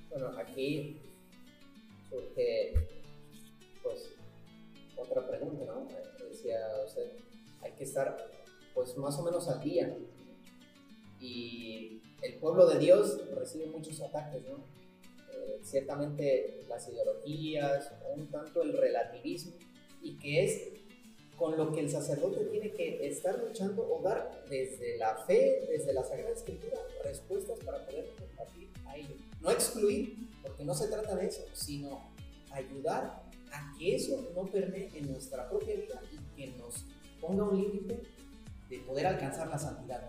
Bueno, 0.10 0.28
aquí 0.38 0.98
surge 2.10 2.74
pues 3.82 4.13
otra 5.14 5.28
pregunta, 5.28 5.66
¿no? 5.66 5.88
Decía 6.28 6.58
usted, 6.86 7.12
hay 7.62 7.72
que 7.74 7.84
estar 7.84 8.18
pues 8.74 8.98
más 8.98 9.18
o 9.20 9.24
menos 9.24 9.48
al 9.48 9.62
día. 9.62 9.96
Y 11.20 12.02
el 12.22 12.36
pueblo 12.40 12.68
de 12.68 12.80
Dios 12.80 13.20
recibe 13.36 13.68
muchos 13.68 14.02
ataques, 14.02 14.44
¿no? 14.50 14.58
Eh, 15.32 15.60
ciertamente 15.64 16.64
las 16.68 16.88
ideologías, 16.90 17.92
un 18.16 18.28
tanto 18.28 18.64
el 18.64 18.76
relativismo, 18.76 19.54
y 20.02 20.18
que 20.18 20.44
es 20.44 20.70
con 21.38 21.58
lo 21.58 21.72
que 21.72 21.82
el 21.82 21.90
sacerdote 21.90 22.46
tiene 22.46 22.72
que 22.72 23.08
estar 23.08 23.38
luchando 23.40 23.88
o 23.90 24.02
dar 24.02 24.46
desde 24.50 24.98
la 24.98 25.18
fe, 25.26 25.66
desde 25.70 25.94
la 25.94 26.04
Sagrada 26.04 26.32
Escritura, 26.32 26.78
respuestas 27.04 27.60
para 27.60 27.86
poder 27.86 28.10
compartir 28.18 28.70
a 28.86 28.98
ellos. 28.98 29.20
No 29.42 29.52
excluir, 29.52 30.30
porque 30.42 30.64
no 30.64 30.74
se 30.74 30.88
trata 30.88 31.16
de 31.16 31.28
eso, 31.28 31.44
sino 31.54 32.12
ayudar 32.52 33.23
a 33.54 33.76
que 33.78 33.96
eso 33.96 34.32
no 34.36 34.46
permee 34.52 34.90
en 34.96 35.12
nuestra 35.12 35.50
propia 35.50 35.76
vida 35.76 36.02
y 36.12 36.36
que 36.36 36.58
nos 36.58 36.86
ponga 37.22 37.48
un 37.48 37.62
límite 37.62 38.02
de 38.70 38.80
poder 38.80 39.06
alcanzar 39.06 39.48
la 39.48 39.58
santidad. 39.58 40.02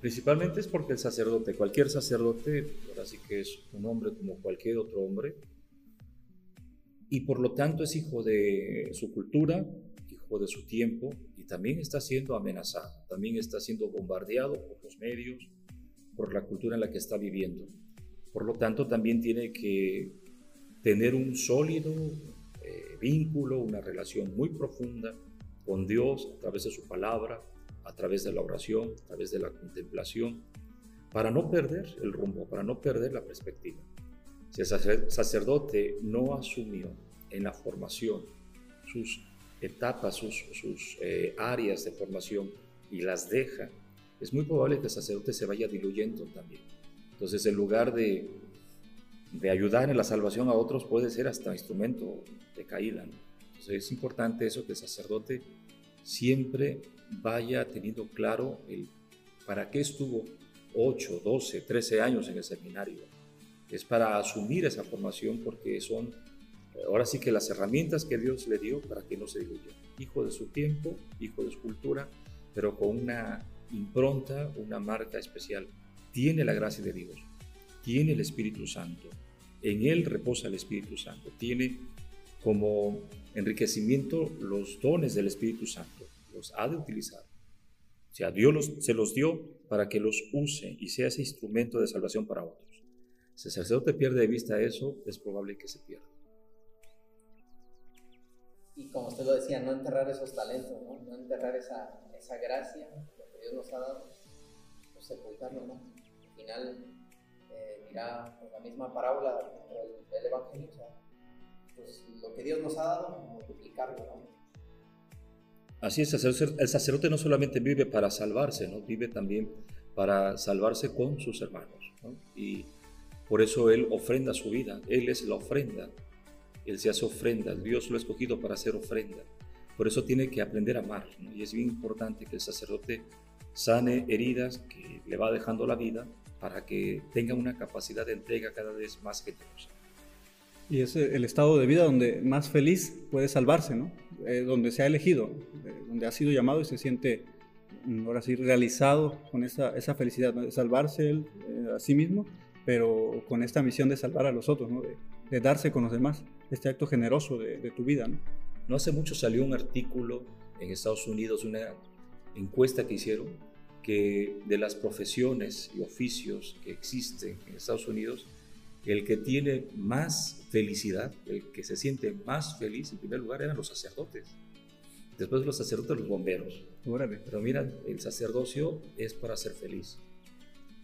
Principalmente 0.00 0.60
es 0.60 0.68
porque 0.68 0.92
el 0.92 0.98
sacerdote, 0.98 1.54
cualquier 1.54 1.90
sacerdote, 1.90 2.74
ahora 2.88 3.04
sí 3.04 3.18
que 3.28 3.40
es 3.40 3.58
un 3.72 3.84
hombre 3.86 4.12
como 4.14 4.36
cualquier 4.36 4.78
otro 4.78 5.00
hombre, 5.00 5.34
y 7.08 7.20
por 7.20 7.40
lo 7.40 7.52
tanto 7.52 7.82
es 7.82 7.96
hijo 7.96 8.22
de 8.22 8.90
su 8.92 9.12
cultura, 9.12 9.66
hijo 10.10 10.38
de 10.38 10.46
su 10.46 10.66
tiempo, 10.66 11.10
y 11.36 11.44
también 11.44 11.80
está 11.80 12.00
siendo 12.00 12.36
amenazado, 12.36 12.92
también 13.08 13.36
está 13.36 13.58
siendo 13.60 13.88
bombardeado 13.88 14.54
por 14.54 14.82
los 14.84 14.96
medios, 14.98 15.48
por 16.16 16.32
la 16.32 16.42
cultura 16.42 16.76
en 16.76 16.80
la 16.80 16.90
que 16.90 16.98
está 16.98 17.16
viviendo. 17.16 17.66
Por 18.32 18.44
lo 18.44 18.54
tanto, 18.54 18.86
también 18.86 19.20
tiene 19.20 19.52
que 19.52 20.12
tener 20.82 21.14
un 21.14 21.34
sólido 21.34 21.92
vínculo, 23.00 23.58
una 23.58 23.80
relación 23.80 24.36
muy 24.36 24.50
profunda 24.50 25.14
con 25.64 25.86
Dios 25.86 26.28
a 26.36 26.40
través 26.40 26.64
de 26.64 26.70
su 26.70 26.86
palabra, 26.86 27.42
a 27.84 27.94
través 27.94 28.24
de 28.24 28.32
la 28.32 28.40
oración, 28.40 28.92
a 29.04 29.08
través 29.08 29.30
de 29.30 29.38
la 29.38 29.50
contemplación, 29.50 30.42
para 31.12 31.30
no 31.30 31.50
perder 31.50 31.96
el 32.02 32.12
rumbo, 32.12 32.46
para 32.46 32.62
no 32.62 32.80
perder 32.80 33.12
la 33.12 33.22
perspectiva. 33.22 33.78
Si 34.50 34.62
el 34.62 34.66
sacerdote 34.66 35.98
no 36.02 36.34
asumió 36.34 36.88
en 37.30 37.44
la 37.44 37.52
formación 37.52 38.22
sus 38.86 39.24
etapas, 39.60 40.16
sus, 40.16 40.98
eh, 41.00 41.34
áreas 41.38 41.84
de 41.84 41.92
formación 41.92 42.50
y 42.90 43.02
las 43.02 43.30
deja, 43.30 43.68
es 44.20 44.32
muy 44.32 44.44
probable 44.44 44.78
que 44.78 44.84
el 44.84 44.90
sacerdote 44.90 45.32
se 45.32 45.46
vaya 45.46 45.68
diluyendo 45.68 46.24
también. 46.26 46.62
Entonces, 47.12 47.44
en 47.46 47.54
lugar 47.54 47.94
de 47.94 48.28
de 49.32 49.50
ayudar 49.50 49.90
en 49.90 49.96
la 49.96 50.04
salvación 50.04 50.48
a 50.48 50.54
otros 50.54 50.84
puede 50.84 51.10
ser 51.10 51.28
hasta 51.28 51.52
instrumento 51.52 52.24
de 52.56 52.64
caída. 52.64 53.04
Entonces 53.04 53.84
es 53.84 53.92
importante 53.92 54.46
eso 54.46 54.66
que 54.66 54.72
el 54.72 54.76
sacerdote 54.76 55.42
siempre 56.02 56.82
vaya 57.22 57.64
teniendo 57.66 58.06
claro 58.08 58.60
el 58.68 58.88
para 59.46 59.70
qué 59.70 59.80
estuvo 59.80 60.24
8, 60.74 61.22
12, 61.24 61.62
13 61.62 62.00
años 62.00 62.28
en 62.28 62.36
el 62.36 62.44
seminario. 62.44 63.04
Es 63.68 63.84
para 63.84 64.18
asumir 64.18 64.64
esa 64.64 64.84
formación 64.84 65.40
porque 65.44 65.80
son 65.80 66.12
ahora 66.86 67.06
sí 67.06 67.18
que 67.18 67.32
las 67.32 67.50
herramientas 67.50 68.04
que 68.04 68.18
Dios 68.18 68.46
le 68.48 68.58
dio 68.58 68.80
para 68.80 69.02
que 69.02 69.16
no 69.16 69.26
se 69.26 69.40
diluya. 69.40 69.72
Hijo 69.98 70.24
de 70.24 70.30
su 70.30 70.46
tiempo, 70.46 70.96
hijo 71.18 71.44
de 71.44 71.50
su 71.50 71.60
cultura, 71.60 72.08
pero 72.54 72.76
con 72.76 72.96
una 72.96 73.44
impronta, 73.72 74.50
una 74.56 74.80
marca 74.80 75.18
especial. 75.18 75.68
Tiene 76.12 76.44
la 76.44 76.52
gracia 76.52 76.82
de 76.82 76.92
Dios 76.92 77.29
tiene 77.82 78.12
el 78.12 78.20
Espíritu 78.20 78.66
Santo. 78.66 79.08
En 79.62 79.86
Él 79.86 80.04
reposa 80.04 80.48
el 80.48 80.54
Espíritu 80.54 80.96
Santo. 80.96 81.30
Tiene 81.38 81.78
como 82.42 82.98
enriquecimiento 83.34 84.30
los 84.40 84.80
dones 84.80 85.14
del 85.14 85.26
Espíritu 85.26 85.66
Santo. 85.66 86.06
Los 86.32 86.52
ha 86.56 86.68
de 86.68 86.76
utilizar. 86.76 87.22
O 88.10 88.14
sea, 88.14 88.30
Dios 88.30 88.72
se 88.80 88.94
los 88.94 89.14
dio 89.14 89.40
para 89.68 89.88
que 89.88 90.00
los 90.00 90.22
use 90.32 90.76
y 90.80 90.88
sea 90.88 91.08
ese 91.08 91.20
instrumento 91.20 91.78
de 91.80 91.86
salvación 91.86 92.26
para 92.26 92.44
otros. 92.44 92.82
Si 93.34 93.48
el 93.48 93.52
sacerdote 93.52 93.94
pierde 93.94 94.20
de 94.20 94.26
vista 94.26 94.60
eso, 94.60 94.96
es 95.06 95.18
probable 95.18 95.56
que 95.56 95.68
se 95.68 95.78
pierda. 95.78 96.04
Y 98.76 98.88
como 98.88 99.08
usted 99.08 99.24
lo 99.24 99.34
decía, 99.34 99.60
no 99.60 99.72
enterrar 99.72 100.10
esos 100.10 100.34
talentos, 100.34 100.82
no, 100.82 101.00
no 101.00 101.14
enterrar 101.14 101.54
esa, 101.54 102.00
esa 102.18 102.36
gracia, 102.38 102.88
que 103.16 103.40
Dios 103.40 103.54
nos 103.54 103.72
ha 103.72 103.78
dado, 103.78 104.10
pues 104.92 105.06
sepultarlo, 105.06 105.66
¿no? 105.66 105.74
Al 105.74 106.34
final, 106.34 106.99
eh, 107.52 107.88
en 107.88 107.94
la 107.96 108.60
misma 108.62 108.92
parábola 108.92 109.36
del, 109.36 110.26
Evangelio, 110.26 110.68
pues 111.74 112.04
lo 112.20 112.34
que 112.34 112.42
Dios 112.42 112.60
nos 112.62 112.76
ha 112.78 112.84
dado, 112.84 113.18
multiplicarlo. 113.32 114.30
Así 115.80 116.02
es, 116.02 116.12
el 116.12 116.68
sacerdote 116.68 117.08
no 117.08 117.16
solamente 117.16 117.58
vive 117.58 117.86
para 117.86 118.10
salvarse, 118.10 118.68
¿no? 118.68 118.82
vive 118.82 119.08
también 119.08 119.50
para 119.94 120.36
salvarse 120.36 120.94
con 120.94 121.18
sus 121.18 121.40
hermanos. 121.40 121.92
¿no? 122.02 122.14
Y 122.34 122.66
por 123.28 123.40
eso 123.40 123.70
Él 123.70 123.88
ofrenda 123.90 124.34
su 124.34 124.50
vida, 124.50 124.80
Él 124.88 125.08
es 125.08 125.22
la 125.22 125.36
ofrenda, 125.36 125.88
Él 126.66 126.78
se 126.78 126.90
hace 126.90 127.04
ofrenda, 127.06 127.54
Dios 127.54 127.88
lo 127.88 127.96
ha 127.96 128.00
escogido 128.00 128.40
para 128.40 128.54
hacer 128.54 128.76
ofrenda. 128.76 129.22
Por 129.76 129.88
eso 129.88 130.04
tiene 130.04 130.28
que 130.28 130.42
aprender 130.42 130.76
a 130.76 130.80
amar. 130.80 131.06
Y 131.18 131.42
es 131.42 131.54
bien 131.54 131.68
importante 131.68 132.26
que 132.26 132.34
el 132.34 132.40
sacerdote 132.42 133.02
sane 133.54 134.04
heridas 134.08 134.58
que 134.58 135.00
le 135.06 135.16
va 135.16 135.32
dejando 135.32 135.66
la 135.66 135.76
vida 135.76 136.06
para 136.40 136.64
que 136.64 137.02
tenga 137.12 137.34
una 137.34 137.56
capacidad 137.56 138.06
de 138.06 138.14
entrega 138.14 138.52
cada 138.52 138.72
vez 138.72 139.00
más 139.02 139.22
generosa. 139.22 139.68
Y 140.70 140.80
es 140.82 140.94
el 140.94 141.24
estado 141.24 141.58
de 141.58 141.66
vida 141.66 141.84
donde 141.84 142.20
más 142.22 142.48
feliz 142.48 142.96
puede 143.10 143.28
salvarse, 143.28 143.74
¿no? 143.74 143.90
Eh, 144.26 144.42
donde 144.46 144.70
se 144.70 144.82
ha 144.82 144.86
elegido, 144.86 145.30
eh, 145.64 145.74
donde 145.88 146.06
ha 146.06 146.12
sido 146.12 146.30
llamado 146.30 146.60
y 146.60 146.64
se 146.64 146.78
siente, 146.78 147.24
mm, 147.86 148.06
ahora 148.06 148.22
sí, 148.22 148.36
realizado 148.36 149.18
con 149.32 149.42
esa, 149.42 149.76
esa 149.76 149.94
felicidad, 149.96 150.32
de 150.32 150.52
salvarse 150.52 151.10
él, 151.10 151.26
eh, 151.48 151.74
a 151.74 151.80
sí 151.80 151.96
mismo, 151.96 152.24
pero 152.64 153.24
con 153.28 153.42
esta 153.42 153.62
misión 153.62 153.88
de 153.88 153.96
salvar 153.96 154.26
a 154.26 154.32
los 154.32 154.48
otros, 154.48 154.70
¿no? 154.70 154.82
de, 155.30 155.40
darse 155.40 155.72
con 155.72 155.82
los 155.82 155.92
demás, 155.92 156.24
este 156.50 156.68
acto 156.68 156.86
generoso 156.86 157.36
de, 157.36 157.58
de, 157.58 157.70
tu 157.70 157.84
vida. 157.84 158.06
¿no? 158.06 158.18
no 158.68 158.76
hace 158.76 158.92
mucho 158.92 159.14
salió 159.14 159.44
un 159.44 159.54
artículo 159.54 160.22
en 160.60 160.70
Estados 160.70 161.08
Unidos, 161.08 161.44
una 161.44 161.74
encuesta 162.36 162.86
que 162.86 162.94
hicieron, 162.94 163.28
que 163.82 164.36
de 164.46 164.58
las 164.58 164.74
profesiones 164.74 165.70
y 165.76 165.80
oficios 165.80 166.56
que 166.62 166.70
existen 166.70 167.38
en 167.46 167.56
Estados 167.56 167.88
Unidos, 167.88 168.26
el 168.86 169.04
que 169.04 169.16
tiene 169.16 169.64
más 169.76 170.42
felicidad, 170.50 171.12
el 171.26 171.44
que 171.52 171.62
se 171.62 171.76
siente 171.76 172.14
más 172.24 172.58
feliz, 172.58 172.92
en 172.92 172.98
primer 172.98 173.20
lugar, 173.20 173.42
eran 173.42 173.56
los 173.56 173.68
sacerdotes. 173.68 174.26
Después 175.18 175.44
los 175.44 175.58
sacerdotes, 175.58 175.98
los 175.98 176.08
bomberos. 176.08 176.62
Pero 176.82 177.40
mira, 177.40 177.70
el 177.86 178.00
sacerdocio 178.00 178.80
es 178.96 179.12
para 179.12 179.36
ser 179.36 179.52
feliz. 179.52 179.98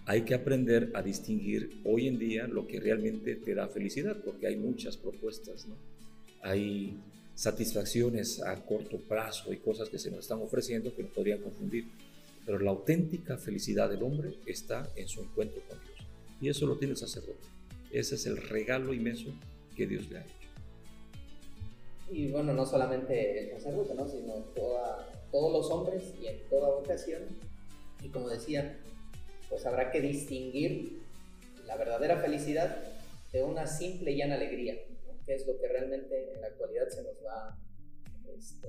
Hay 0.04 0.22
que 0.22 0.35
aprender 0.35 0.92
a 0.94 1.02
distinguir 1.02 1.80
hoy 1.85 2.06
en 2.06 2.18
día 2.18 2.46
lo 2.46 2.66
que 2.66 2.78
realmente 2.78 3.35
te 3.35 3.54
da 3.54 3.66
felicidad, 3.66 4.16
porque 4.24 4.46
hay 4.46 4.56
muchas 4.56 4.96
propuestas, 4.96 5.66
¿no? 5.66 5.74
Hay 6.42 6.96
satisfacciones 7.35 8.40
a 8.42 8.64
corto 8.64 8.98
plazo 8.98 9.52
y 9.52 9.56
cosas 9.56 9.88
que 9.88 9.98
se 9.98 10.11
nos 10.11 10.20
están 10.20 10.40
ofreciendo 10.40 10.94
que 10.94 11.02
nos 11.02 11.12
podrían 11.12 11.40
confundir. 11.40 11.87
Pero 12.46 12.61
la 12.61 12.70
auténtica 12.70 13.37
felicidad 13.37 13.90
del 13.90 14.02
hombre 14.04 14.38
está 14.46 14.88
en 14.94 15.09
su 15.09 15.20
encuentro 15.20 15.61
con 15.68 15.78
Dios. 15.80 16.09
Y 16.40 16.48
eso 16.48 16.66
lo 16.66 16.78
tiene 16.78 16.92
el 16.92 16.98
sacerdote. 16.98 17.46
Ese 17.90 18.14
es 18.14 18.26
el 18.26 18.37
regalo 18.37 18.94
inmenso 18.94 19.35
que 19.74 19.87
Dios 19.87 20.09
le 20.09 20.18
ha 20.18 20.22
hecho. 20.22 20.32
Y 22.11 22.30
bueno, 22.30 22.52
no 22.54 22.64
solamente 22.64 23.52
el 23.52 23.61
sacerdote, 23.61 23.94
¿no? 23.94 24.09
sino 24.09 24.32
todos 25.32 25.52
los 25.52 25.70
hombres 25.70 26.14
y 26.22 26.28
en 26.28 26.38
toda 26.48 26.68
ocasión. 26.68 27.22
Y 28.02 28.09
como 28.09 28.28
decía, 28.28 28.78
pues 29.48 29.66
habrá 29.66 29.90
que 29.90 30.00
distinguir 30.00 31.02
la 31.66 31.76
verdadera 31.76 32.20
felicidad 32.20 32.76
de 33.32 33.42
una 33.42 33.66
simple 33.66 34.12
y 34.12 34.18
llana 34.18 34.37
alegría, 34.37 34.76
que 35.24 35.35
es 35.35 35.46
lo 35.46 35.59
que 35.59 35.66
realmente 35.66 36.32
en 36.35 36.40
la 36.40 36.46
actualidad 36.46 36.88
se 36.88 37.02
nos 37.02 37.16
va 37.24 37.59
este, 38.38 38.68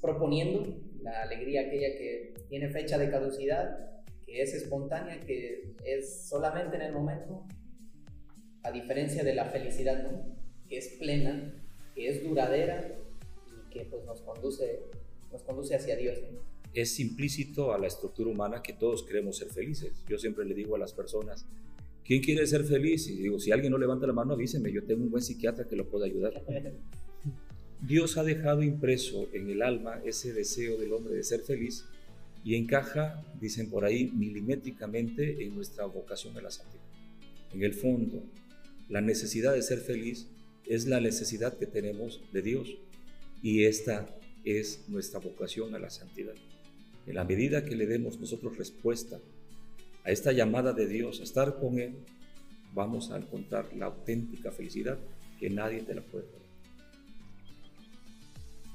proponiendo, 0.00 0.80
la 1.02 1.22
alegría 1.22 1.62
aquella 1.62 1.96
que 1.96 2.34
tiene 2.48 2.68
fecha 2.70 2.98
de 2.98 3.10
caducidad, 3.10 4.02
que 4.24 4.42
es 4.42 4.54
espontánea, 4.54 5.20
que 5.20 5.74
es 5.84 6.28
solamente 6.28 6.76
en 6.76 6.82
el 6.82 6.92
momento 6.92 7.46
a 8.62 8.70
diferencia 8.70 9.24
de 9.24 9.34
la 9.34 9.46
felicidad, 9.46 10.02
¿no? 10.02 10.36
que 10.68 10.76
es 10.76 10.88
plena, 10.98 11.54
que 11.94 12.08
es 12.08 12.22
duradera 12.22 12.98
y 13.46 13.70
que 13.70 13.86
pues, 13.86 14.04
nos, 14.04 14.20
conduce, 14.20 14.82
nos 15.32 15.42
conduce 15.42 15.74
hacia 15.74 15.96
Dios. 15.96 16.18
Es 16.74 17.00
implícito 17.00 17.72
a 17.72 17.78
la 17.78 17.86
estructura 17.86 18.30
humana 18.30 18.62
que 18.62 18.74
todos 18.74 19.02
queremos 19.02 19.38
ser 19.38 19.48
felices. 19.48 20.04
Yo 20.06 20.18
siempre 20.18 20.44
le 20.44 20.54
digo 20.54 20.76
a 20.76 20.78
las 20.78 20.92
personas, 20.92 21.46
¿quién 22.04 22.22
quiere 22.22 22.46
ser 22.46 22.64
feliz? 22.64 23.08
Y 23.08 23.16
digo, 23.16 23.38
si 23.38 23.50
alguien 23.50 23.72
no 23.72 23.78
levanta 23.78 24.06
la 24.06 24.12
mano, 24.12 24.34
avíseme, 24.34 24.70
yo 24.70 24.84
tengo 24.84 25.02
un 25.02 25.10
buen 25.10 25.22
psiquiatra 25.22 25.66
que 25.66 25.76
lo 25.76 25.88
pueda 25.88 26.04
ayudar. 26.04 26.42
Dios 27.80 28.16
ha 28.16 28.24
dejado 28.24 28.62
impreso 28.62 29.28
en 29.32 29.48
el 29.50 29.62
alma 29.62 30.00
ese 30.04 30.32
deseo 30.32 30.76
del 30.78 30.92
hombre 30.92 31.14
de 31.14 31.22
ser 31.22 31.40
feliz 31.40 31.84
y 32.44 32.56
encaja, 32.56 33.22
dicen 33.40 33.70
por 33.70 33.84
ahí, 33.84 34.10
milimétricamente 34.14 35.44
en 35.44 35.54
nuestra 35.54 35.84
vocación 35.84 36.36
a 36.36 36.42
la 36.42 36.50
santidad. 36.50 36.82
En 37.52 37.62
el 37.62 37.74
fondo, 37.74 38.22
la 38.88 39.00
necesidad 39.00 39.54
de 39.54 39.62
ser 39.62 39.78
feliz 39.78 40.26
es 40.66 40.86
la 40.86 41.00
necesidad 41.00 41.56
que 41.56 41.66
tenemos 41.66 42.20
de 42.32 42.42
Dios 42.42 42.76
y 43.42 43.64
esta 43.64 44.08
es 44.44 44.84
nuestra 44.88 45.20
vocación 45.20 45.74
a 45.74 45.78
la 45.78 45.90
santidad. 45.90 46.34
En 47.06 47.14
la 47.14 47.24
medida 47.24 47.64
que 47.64 47.76
le 47.76 47.86
demos 47.86 48.18
nosotros 48.18 48.58
respuesta 48.58 49.20
a 50.04 50.10
esta 50.10 50.32
llamada 50.32 50.72
de 50.72 50.88
Dios, 50.88 51.20
a 51.20 51.24
estar 51.24 51.58
con 51.60 51.78
Él, 51.78 51.92
vamos 52.74 53.10
a 53.12 53.18
encontrar 53.18 53.72
la 53.76 53.86
auténtica 53.86 54.50
felicidad 54.50 54.98
que 55.38 55.48
nadie 55.48 55.82
te 55.82 55.94
la 55.94 56.02
puede 56.02 56.26
dar. 56.26 56.47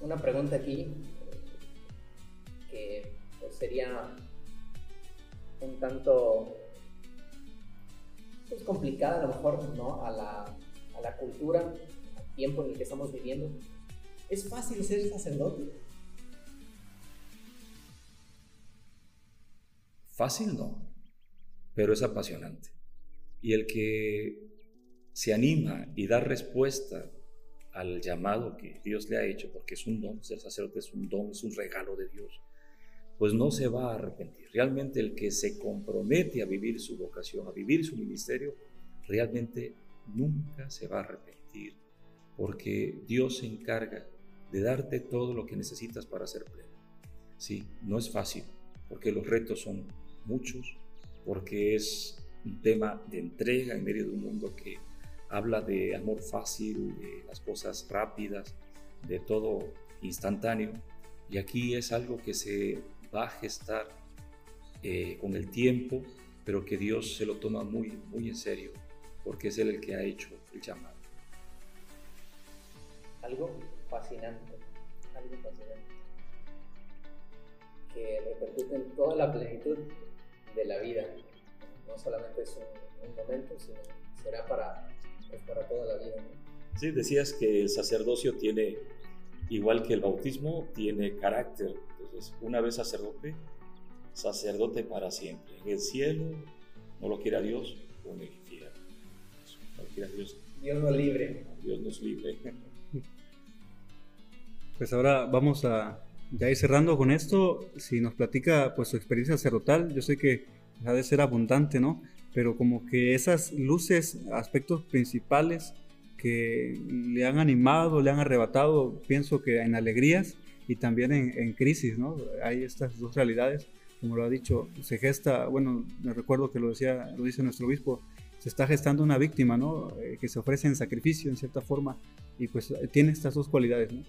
Una 0.04 0.18
pregunta 0.18 0.58
aquí 0.58 0.94
que 2.70 3.10
pues, 3.40 3.56
sería 3.56 4.14
un 5.62 5.80
tanto 5.80 6.58
es 8.52 8.64
complicada 8.64 9.20
a 9.20 9.22
lo 9.22 9.28
mejor, 9.30 9.64
¿no? 9.78 10.06
A 10.06 10.12
la, 10.12 10.44
a 10.44 11.02
la 11.02 11.16
cultura, 11.16 11.62
al 11.62 12.36
tiempo 12.36 12.66
en 12.66 12.72
el 12.72 12.78
que 12.78 12.84
estamos 12.84 13.14
viviendo. 13.14 13.50
¿Es 14.30 14.50
fácil 14.50 14.84
ser 14.84 15.08
sacerdote? 15.08 15.72
Fácil 20.10 20.58
no, 20.58 20.86
pero 21.74 21.94
es 21.94 22.04
apasionante. 22.04 22.72
Y 23.42 23.54
el 23.54 23.68
que 23.68 24.50
se 25.14 25.34
anima 25.34 25.88
y 25.96 26.08
da 26.08 26.20
respuesta 26.20 27.10
al 27.74 28.02
llamado 28.02 28.56
que 28.56 28.80
Dios 28.84 29.10
le 29.10 29.18
ha 29.18 29.26
hecho, 29.26 29.52
porque 29.52 29.74
es 29.74 29.88
un 29.88 30.00
don, 30.00 30.24
ser 30.24 30.40
sacerdote 30.40 30.80
es 30.80 30.94
un 30.94 31.10
don, 31.10 31.32
es 31.32 31.44
un 31.44 31.56
regalo 31.56 31.96
de 31.96 32.08
Dios, 32.08 32.40
pues 33.18 33.34
no 33.34 33.52
se 33.52 33.68
va 33.68 33.92
a 33.92 33.96
arrepentir. 33.96 34.48
Realmente 34.54 35.00
el 35.00 35.16
que 35.16 35.32
se 35.32 35.58
compromete 35.58 36.42
a 36.42 36.46
vivir 36.46 36.80
su 36.80 36.98
vocación, 36.98 37.48
a 37.48 37.52
vivir 37.52 37.84
su 37.84 37.98
ministerio, 37.98 38.56
realmente 39.08 39.74
nunca 40.14 40.70
se 40.70 40.88
va 40.88 40.98
a 40.98 41.04
arrepentir, 41.04 41.76
porque 42.38 43.02
Dios 43.08 43.38
se 43.40 43.48
encarga 43.48 44.08
de 44.52 44.62
darte 44.62 45.00
todo 45.00 45.34
lo 45.34 45.46
que 45.46 45.56
necesitas 45.56 46.06
para 46.06 46.28
ser 46.28 46.46
pleno. 46.46 46.70
Sí, 47.38 47.64
no 47.82 47.98
es 47.98 48.12
fácil, 48.12 48.44
porque 48.88 49.12
los 49.12 49.26
retos 49.26 49.62
son 49.62 49.88
muchos, 50.26 50.78
porque 51.26 51.76
es 51.76 52.24
un 52.46 52.62
tema 52.62 53.04
de 53.10 53.20
entrega 53.20 53.74
en 53.74 53.84
medio 53.84 54.04
de 54.04 54.12
un 54.12 54.22
mundo 54.22 54.56
que 54.56 54.78
habla 55.34 55.62
de 55.62 55.96
amor 55.96 56.22
fácil, 56.22 56.96
de 57.00 57.24
las 57.28 57.40
cosas 57.40 57.88
rápidas, 57.90 58.54
de 59.08 59.20
todo 59.20 59.74
instantáneo. 60.04 60.72
Y 61.30 61.40
aquí 61.40 61.76
es 61.76 61.92
algo 61.92 62.18
que 62.18 62.36
se 62.36 62.84
va 63.14 63.26
a 63.26 63.30
gestar 63.30 63.88
eh, 64.84 65.18
con 65.20 65.36
el 65.36 65.50
tiempo, 65.50 66.04
pero 66.46 66.64
que 66.64 66.78
Dios 66.78 67.16
se 67.16 67.26
lo 67.26 67.38
toma 67.38 67.64
muy, 67.64 67.98
muy 68.12 68.30
en 68.30 68.36
serio, 68.36 68.72
porque 69.24 69.48
es 69.48 69.58
Él 69.58 69.70
el 69.70 69.82
que 69.82 69.96
ha 69.96 70.04
hecho 70.04 70.30
el 70.54 70.62
llamado. 70.62 70.96
Algo 73.24 73.50
fascinante, 73.90 74.54
algo 75.16 75.36
fascinante, 75.42 75.94
que 77.92 78.22
repercute 78.22 78.76
en 78.76 78.92
toda 78.92 79.16
la 79.16 79.34
plenitud 79.34 79.78
de 80.56 80.66
la 80.66 80.78
vida. 80.78 81.06
No 81.88 81.98
solamente 81.98 82.44
es 82.44 82.56
un, 82.58 83.16
momento, 83.16 83.58
sino 83.58 83.80
será 84.22 84.46
para, 84.46 84.93
pues, 85.34 85.44
para 85.48 85.68
toda 85.68 85.86
la 85.86 86.04
vida. 86.04 86.16
Sí, 86.80 86.92
decías 86.92 87.34
que 87.34 87.62
el 87.62 87.70
sacerdocio 87.70 88.36
tiene, 88.36 88.78
igual 89.50 89.84
que 89.84 89.94
el 89.94 90.02
bautismo, 90.02 90.68
tiene 90.76 91.16
carácter 91.16 91.76
una 92.42 92.62
vez 92.62 92.76
sacerdote, 92.76 93.36
sacerdote 94.14 94.84
para 94.84 95.10
siempre. 95.10 95.56
En 95.66 95.72
el 95.72 95.80
cielo, 95.80 96.26
no 97.02 97.08
lo 97.08 97.20
quiera 97.20 97.42
Dios, 97.42 97.78
o 98.06 98.14
en 98.14 98.22
el 98.22 98.28
infierno. 98.28 98.80
No 99.78 99.84
lo 99.84 99.90
quiera 99.90 100.10
Dios. 100.10 100.38
Dios 100.62 100.84
nos 100.84 100.96
libre. 100.96 101.46
Dios 101.64 101.80
nos 101.80 102.02
libre. 102.02 102.38
Pues 104.78 104.94
ahora 104.94 105.26
vamos 105.26 105.66
a 105.66 106.04
ya 106.32 106.50
ir 106.50 106.56
cerrando 106.56 106.98
con 106.98 107.12
esto, 107.12 107.72
si 107.78 108.02
nos 108.02 108.14
platica 108.14 108.74
pues 108.76 108.90
su 108.90 108.98
experiencia 108.98 109.38
sacerdotal, 109.38 109.94
yo 109.94 110.02
sé 110.02 110.18
que 110.18 110.46
ha 110.86 110.94
de 110.94 111.04
ser 111.04 111.22
abundante, 111.22 111.80
¿no? 111.80 112.02
Pero 112.34 112.58
como 112.58 112.86
que 112.86 113.14
esas 113.14 113.52
luces, 113.54 114.20
aspectos 114.32 114.84
principales 114.84 115.74
que 116.18 116.80
le 116.90 117.26
han 117.26 117.38
animado, 117.38 118.02
le 118.02 118.10
han 118.10 118.20
arrebatado, 118.20 119.02
pienso 119.08 119.42
que 119.42 119.62
en 119.62 119.76
alegrías 119.76 120.36
y 120.68 120.78
también 120.78 121.12
en, 121.12 121.54
crisis, 121.54 121.98
¿no? 121.98 122.16
Hay 122.44 122.64
estas 122.64 122.98
dos 122.98 123.16
realidades, 123.16 123.68
como 124.00 124.16
lo 124.16 124.24
ha 124.24 124.30
dicho, 124.30 124.70
se 124.82 124.98
gesta, 124.98 125.48
bueno, 125.48 125.86
me 126.02 126.14
recuerdo 126.14 126.50
que 126.50 126.60
lo 126.60 126.70
decía, 126.70 127.14
lo 127.18 127.26
dice 127.26 127.44
nuestro 127.44 127.68
obispo, 127.68 128.02
se 128.40 128.50
está 128.50 128.66
gestando 128.68 129.04
una 129.04 129.18
víctima, 129.18 129.58
¿no? 129.58 129.92
Eh, 130.02 130.18
que 130.20 130.30
se 130.30 130.40
ofrece 130.40 130.68
en 130.68 130.76
sacrificio 130.76 131.30
en 131.30 131.38
cierta 131.38 131.62
forma 131.62 131.98
y 132.40 132.48
pues 132.48 132.74
tiene 132.92 133.12
estas 133.12 133.34
dos 133.34 133.50
cualidades, 133.50 133.92
¿no? 133.92 134.04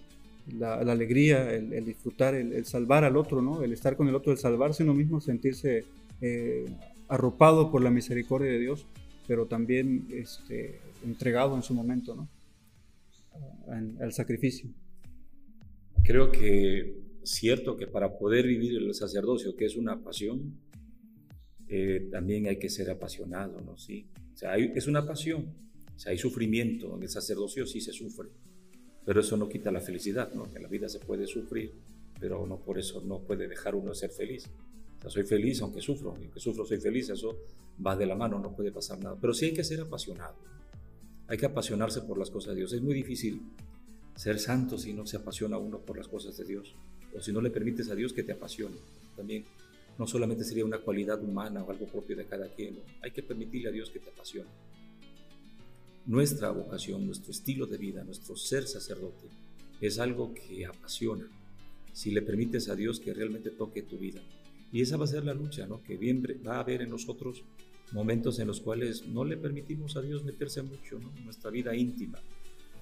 La, 0.57 0.75
alegría, 0.75 1.51
el, 1.53 1.85
disfrutar, 1.85 2.35
el, 2.35 2.65
salvar 2.65 3.03
al 3.03 3.17
otro, 3.17 3.41
¿no? 3.41 3.63
El 3.63 3.73
estar 3.73 3.97
con 3.97 4.07
el 4.07 4.15
otro, 4.15 4.31
el 4.31 4.37
salvarse 4.37 4.83
uno 4.83 4.93
mismo, 4.93 5.19
sentirse 5.19 5.85
eh, 6.21 6.65
arropado 7.07 7.71
por 7.71 7.83
la 7.83 7.91
misericordia 7.91 8.51
de 8.51 8.59
Dios, 8.59 8.85
pero 9.27 9.45
también 9.45 10.07
este, 10.11 10.79
entregado 11.03 11.55
en 11.55 11.63
su 11.63 11.73
momento, 11.73 12.15
¿no? 12.15 12.29
al 13.99 14.13
sacrificio. 14.13 14.69
Creo 16.03 16.31
que 16.31 17.05
cierto 17.23 17.75
que 17.75 17.87
para 17.87 18.17
poder 18.17 18.47
vivir 18.47 18.77
el 18.77 18.93
sacerdocio, 18.93 19.55
que 19.55 19.65
es 19.65 19.75
una 19.75 20.01
pasión, 20.01 20.57
eh, 21.67 22.07
también 22.11 22.47
hay 22.47 22.57
que 22.57 22.69
ser 22.69 22.89
apasionado, 22.89 23.61
¿no? 23.61 23.77
Sí. 23.77 24.07
O 24.33 24.37
sea, 24.37 24.55
es 24.57 24.87
una 24.87 25.05
pasión. 25.05 25.53
O 25.95 25.99
sea, 25.99 26.11
hay 26.11 26.17
sufrimiento. 26.17 26.95
En 26.95 27.03
el 27.03 27.09
sacerdocio 27.09 27.65
sí 27.65 27.81
se 27.81 27.91
sufre. 27.91 28.29
Pero 29.05 29.19
eso 29.19 29.37
no 29.37 29.49
quita 29.49 29.71
la 29.71 29.81
felicidad, 29.81 30.33
¿no? 30.33 30.51
Que 30.51 30.59
la 30.59 30.67
vida 30.67 30.89
se 30.89 30.99
puede 30.99 31.27
sufrir, 31.27 31.73
pero 32.19 32.45
no 32.45 32.59
por 32.59 32.77
eso 32.79 33.01
no 33.01 33.21
puede 33.21 33.47
dejar 33.47 33.75
uno 33.75 33.93
ser 33.93 34.11
feliz. 34.11 34.49
Soy 35.07 35.23
feliz 35.23 35.61
aunque 35.61 35.81
sufro. 35.81 36.11
Aunque 36.11 36.39
sufro, 36.39 36.65
soy 36.65 36.79
feliz. 36.79 37.09
Eso 37.09 37.37
va 37.85 37.95
de 37.95 38.05
la 38.05 38.15
mano, 38.15 38.39
no 38.39 38.55
puede 38.55 38.71
pasar 38.71 38.99
nada. 38.99 39.17
Pero 39.19 39.33
sí 39.33 39.45
hay 39.45 39.53
que 39.53 39.63
ser 39.63 39.81
apasionado. 39.81 40.35
Hay 41.27 41.37
que 41.37 41.45
apasionarse 41.45 42.01
por 42.01 42.17
las 42.17 42.29
cosas 42.29 42.53
de 42.53 42.61
Dios. 42.61 42.73
Es 42.73 42.81
muy 42.81 42.93
difícil 42.93 43.41
ser 44.15 44.39
santo 44.39 44.77
si 44.77 44.93
no 44.93 45.05
se 45.05 45.17
apasiona 45.17 45.57
uno 45.57 45.79
por 45.79 45.97
las 45.97 46.07
cosas 46.07 46.37
de 46.37 46.45
Dios. 46.45 46.75
O 47.15 47.21
si 47.21 47.31
no 47.31 47.41
le 47.41 47.49
permites 47.49 47.89
a 47.89 47.95
Dios 47.95 48.13
que 48.13 48.23
te 48.23 48.33
apasione. 48.33 48.75
También 49.15 49.45
no 49.97 50.07
solamente 50.07 50.43
sería 50.43 50.65
una 50.65 50.79
cualidad 50.79 51.23
humana 51.23 51.63
o 51.63 51.71
algo 51.71 51.85
propio 51.85 52.15
de 52.15 52.25
cada 52.25 52.49
quien. 52.49 52.79
Hay 53.01 53.11
que 53.11 53.23
permitirle 53.23 53.69
a 53.69 53.71
Dios 53.71 53.89
que 53.89 53.99
te 53.99 54.09
apasione. 54.09 54.49
Nuestra 56.05 56.51
vocación, 56.51 57.05
nuestro 57.05 57.31
estilo 57.31 57.65
de 57.65 57.77
vida, 57.77 58.03
nuestro 58.03 58.35
ser 58.35 58.67
sacerdote, 58.67 59.27
es 59.81 59.97
algo 59.99 60.33
que 60.33 60.65
apasiona. 60.65 61.27
Si 61.93 62.11
le 62.11 62.21
permites 62.21 62.69
a 62.69 62.75
Dios 62.75 62.99
que 62.99 63.13
realmente 63.13 63.49
toque 63.49 63.81
tu 63.81 63.97
vida. 63.97 64.21
Y 64.71 64.81
esa 64.81 64.97
va 64.97 65.05
a 65.05 65.07
ser 65.07 65.23
la 65.23 65.33
lucha, 65.33 65.67
¿no? 65.67 65.81
Que 65.83 65.97
bien 65.97 66.23
va 66.45 66.57
a 66.57 66.59
haber 66.59 66.81
en 66.81 66.89
nosotros 66.89 67.43
momentos 67.91 68.39
en 68.39 68.47
los 68.47 68.61
cuales 68.61 69.07
no 69.07 69.23
le 69.23 69.37
permitimos 69.37 69.95
a 69.95 70.01
Dios 70.01 70.23
meterse 70.23 70.61
mucho 70.61 70.97
en 70.97 71.23
nuestra 71.23 71.51
vida 71.51 71.75
íntima. 71.75 72.19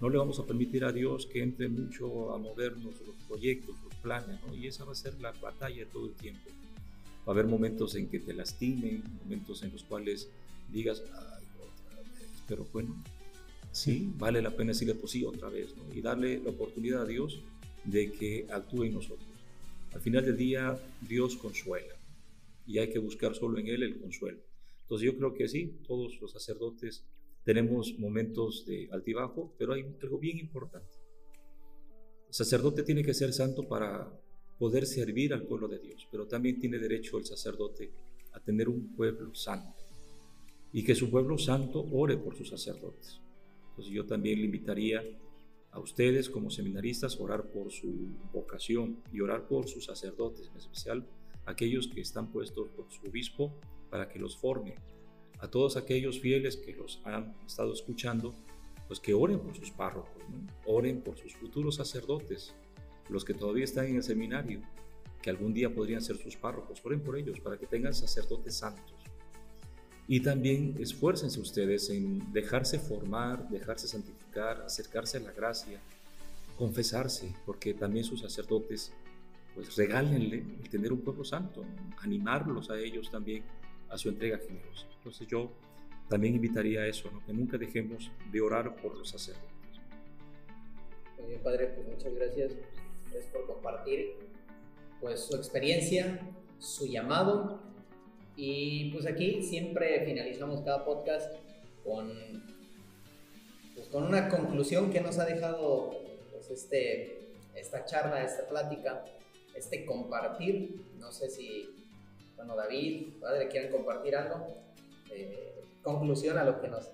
No 0.01 0.09
le 0.09 0.17
vamos 0.17 0.39
a 0.39 0.45
permitir 0.45 0.83
a 0.83 0.91
Dios 0.91 1.27
que 1.27 1.41
entre 1.41 1.69
mucho 1.69 2.33
a 2.33 2.37
movernos 2.37 2.95
los 3.05 3.15
proyectos, 3.27 3.75
los 3.83 3.95
planes, 3.95 4.39
¿no? 4.45 4.55
y 4.55 4.67
esa 4.67 4.85
va 4.85 4.91
a 4.91 4.95
ser 4.95 5.19
la 5.21 5.31
batalla 5.31 5.85
todo 5.87 6.07
el 6.07 6.13
tiempo. 6.13 6.49
Va 7.27 7.27
a 7.27 7.31
haber 7.31 7.47
momentos 7.47 7.95
en 7.95 8.07
que 8.07 8.19
te 8.19 8.33
lastimen, 8.33 9.03
momentos 9.23 9.63
en 9.63 9.71
los 9.71 9.83
cuales 9.83 10.29
digas, 10.71 11.01
ay, 11.13 11.45
otra 11.57 12.01
vez, 12.01 12.43
pero 12.47 12.67
bueno, 12.73 13.01
sí, 13.71 14.11
vale 14.17 14.41
la 14.41 14.51
pena 14.51 14.71
decirle, 14.71 14.95
pues 14.95 15.11
sí, 15.11 15.23
otra 15.23 15.49
vez, 15.49 15.73
¿no? 15.77 15.93
y 15.93 16.01
darle 16.01 16.41
la 16.43 16.49
oportunidad 16.49 17.03
a 17.03 17.05
Dios 17.05 17.39
de 17.85 18.11
que 18.11 18.47
actúe 18.51 18.83
en 18.83 18.95
nosotros. 18.95 19.32
Al 19.93 20.01
final 20.01 20.25
del 20.25 20.37
día, 20.37 20.79
Dios 21.07 21.37
consuela 21.37 21.95
y 22.65 22.79
hay 22.79 22.89
que 22.89 22.99
buscar 22.99 23.35
solo 23.35 23.59
en 23.59 23.67
Él 23.67 23.83
el 23.83 23.99
consuelo. 23.99 24.39
Entonces 24.81 25.05
yo 25.05 25.17
creo 25.17 25.33
que 25.33 25.47
sí, 25.47 25.79
todos 25.87 26.19
los 26.19 26.31
sacerdotes 26.31 27.05
tenemos 27.43 27.97
momentos 27.99 28.65
de 28.65 28.89
altibajo, 28.91 29.53
pero 29.57 29.73
hay 29.73 29.85
algo 30.01 30.17
bien 30.17 30.39
importante. 30.39 30.95
El 32.27 32.33
sacerdote 32.33 32.83
tiene 32.83 33.03
que 33.03 33.13
ser 33.13 33.33
santo 33.33 33.67
para 33.67 34.11
poder 34.57 34.85
servir 34.85 35.33
al 35.33 35.43
pueblo 35.43 35.67
de 35.67 35.79
Dios, 35.79 36.07
pero 36.11 36.27
también 36.27 36.59
tiene 36.59 36.79
derecho 36.79 37.17
el 37.17 37.25
sacerdote 37.25 37.91
a 38.33 38.39
tener 38.39 38.69
un 38.69 38.95
pueblo 38.95 39.35
santo 39.35 39.83
y 40.71 40.83
que 40.83 40.95
su 40.95 41.11
pueblo 41.11 41.37
santo 41.37 41.85
ore 41.91 42.17
por 42.17 42.35
sus 42.35 42.49
sacerdotes. 42.49 43.19
Entonces 43.69 43.93
yo 43.93 44.05
también 44.05 44.39
le 44.39 44.45
invitaría 44.45 45.03
a 45.73 45.79
ustedes 45.79 46.29
como 46.29 46.51
seminaristas 46.51 47.19
orar 47.19 47.49
por 47.49 47.71
su 47.71 47.91
vocación 48.31 49.01
y 49.11 49.21
orar 49.21 49.47
por 49.47 49.67
sus 49.67 49.85
sacerdotes, 49.85 50.49
en 50.49 50.57
especial 50.57 51.07
aquellos 51.45 51.87
que 51.87 51.99
están 51.99 52.31
puestos 52.31 52.69
por 52.69 52.91
su 52.91 53.07
obispo 53.07 53.51
para 53.89 54.07
que 54.07 54.19
los 54.19 54.37
forme. 54.37 54.75
A 55.39 55.49
todos 55.49 55.75
aquellos 55.75 56.19
fieles 56.19 56.57
que 56.57 56.73
los 56.73 57.01
han 57.03 57.35
estado 57.45 57.73
escuchando, 57.73 58.35
pues 58.87 58.99
que 58.99 59.15
oren 59.15 59.39
por 59.39 59.55
sus 59.55 59.71
párrocos, 59.71 60.23
oren 60.65 61.01
por 61.01 61.17
sus 61.17 61.33
futuros 61.33 61.75
sacerdotes, 61.75 62.53
los 63.09 63.25
que 63.25 63.33
todavía 63.33 63.63
están 63.63 63.87
en 63.87 63.95
el 63.95 64.03
seminario, 64.03 64.61
que 65.23 65.31
algún 65.31 65.53
día 65.53 65.73
podrían 65.73 66.01
ser 66.01 66.17
sus 66.17 66.35
párrocos, 66.37 66.81
oren 66.85 67.01
por 67.01 67.17
ellos 67.17 67.39
para 67.39 67.57
que 67.57 67.65
tengan 67.65 67.95
sacerdotes 67.95 68.55
santos. 68.55 68.93
Y 70.07 70.19
también 70.19 70.75
esfuércense 70.79 71.39
ustedes 71.39 71.89
en 71.89 72.31
dejarse 72.31 72.77
formar, 72.77 73.49
dejarse 73.49 73.87
santificar, 73.87 74.22
acercarse 74.39 75.17
a 75.17 75.21
la 75.21 75.31
gracia, 75.31 75.79
confesarse, 76.57 77.33
porque 77.45 77.73
también 77.73 78.05
sus 78.05 78.21
sacerdotes, 78.21 78.93
pues 79.55 79.75
regálenle 79.75 80.43
el 80.61 80.69
tener 80.69 80.91
un 80.91 81.01
pueblo 81.01 81.23
santo, 81.23 81.63
animarlos 81.99 82.69
a 82.69 82.79
ellos 82.79 83.09
también 83.11 83.43
a 83.89 83.97
su 83.97 84.09
entrega 84.09 84.37
generosa. 84.37 84.87
Entonces 84.97 85.27
yo 85.27 85.51
también 86.09 86.35
invitaría 86.35 86.81
a 86.81 86.87
eso, 86.87 87.09
que 87.25 87.33
nunca 87.33 87.57
dejemos 87.57 88.11
de 88.31 88.41
orar 88.41 88.75
por 88.75 88.97
los 88.97 89.09
sacerdotes. 89.09 89.49
Muy 91.19 91.29
bien, 91.29 91.41
Padre, 91.41 91.67
pues 91.67 91.87
muchas 91.87 92.13
gracias 92.13 92.53
por 93.31 93.45
compartir 93.47 94.15
pues, 94.99 95.21
su 95.21 95.35
experiencia, 95.35 96.19
su 96.59 96.85
llamado. 96.87 97.61
Y 98.35 98.91
pues 98.91 99.05
aquí 99.05 99.43
siempre 99.43 100.03
finalizamos 100.05 100.61
cada 100.61 100.83
podcast 100.85 101.35
con, 101.83 102.07
pues, 102.07 102.52
con 103.93 104.03
una 104.03 104.27
conclusión 104.27 104.91
que 104.91 104.99
nos 104.99 105.19
ha 105.19 105.25
dejado 105.25 106.01
pues, 106.31 106.49
este, 106.49 107.29
esta 107.55 107.85
charla, 107.85 108.23
esta 108.23 108.49
plática, 108.49 109.05
este 109.55 109.85
compartir. 109.85 110.83
No 110.99 111.11
sé 111.11 111.29
si, 111.29 111.69
bueno, 112.35 112.55
David, 112.55 113.13
padre, 113.21 113.47
quieren 113.47 113.71
compartir 113.71 114.15
algo. 114.15 114.47
Eh, 115.11 115.61
conclusión 115.81 116.37
a 116.37 116.43
lo 116.43 116.59
que 116.59 116.67
nos, 116.67 116.89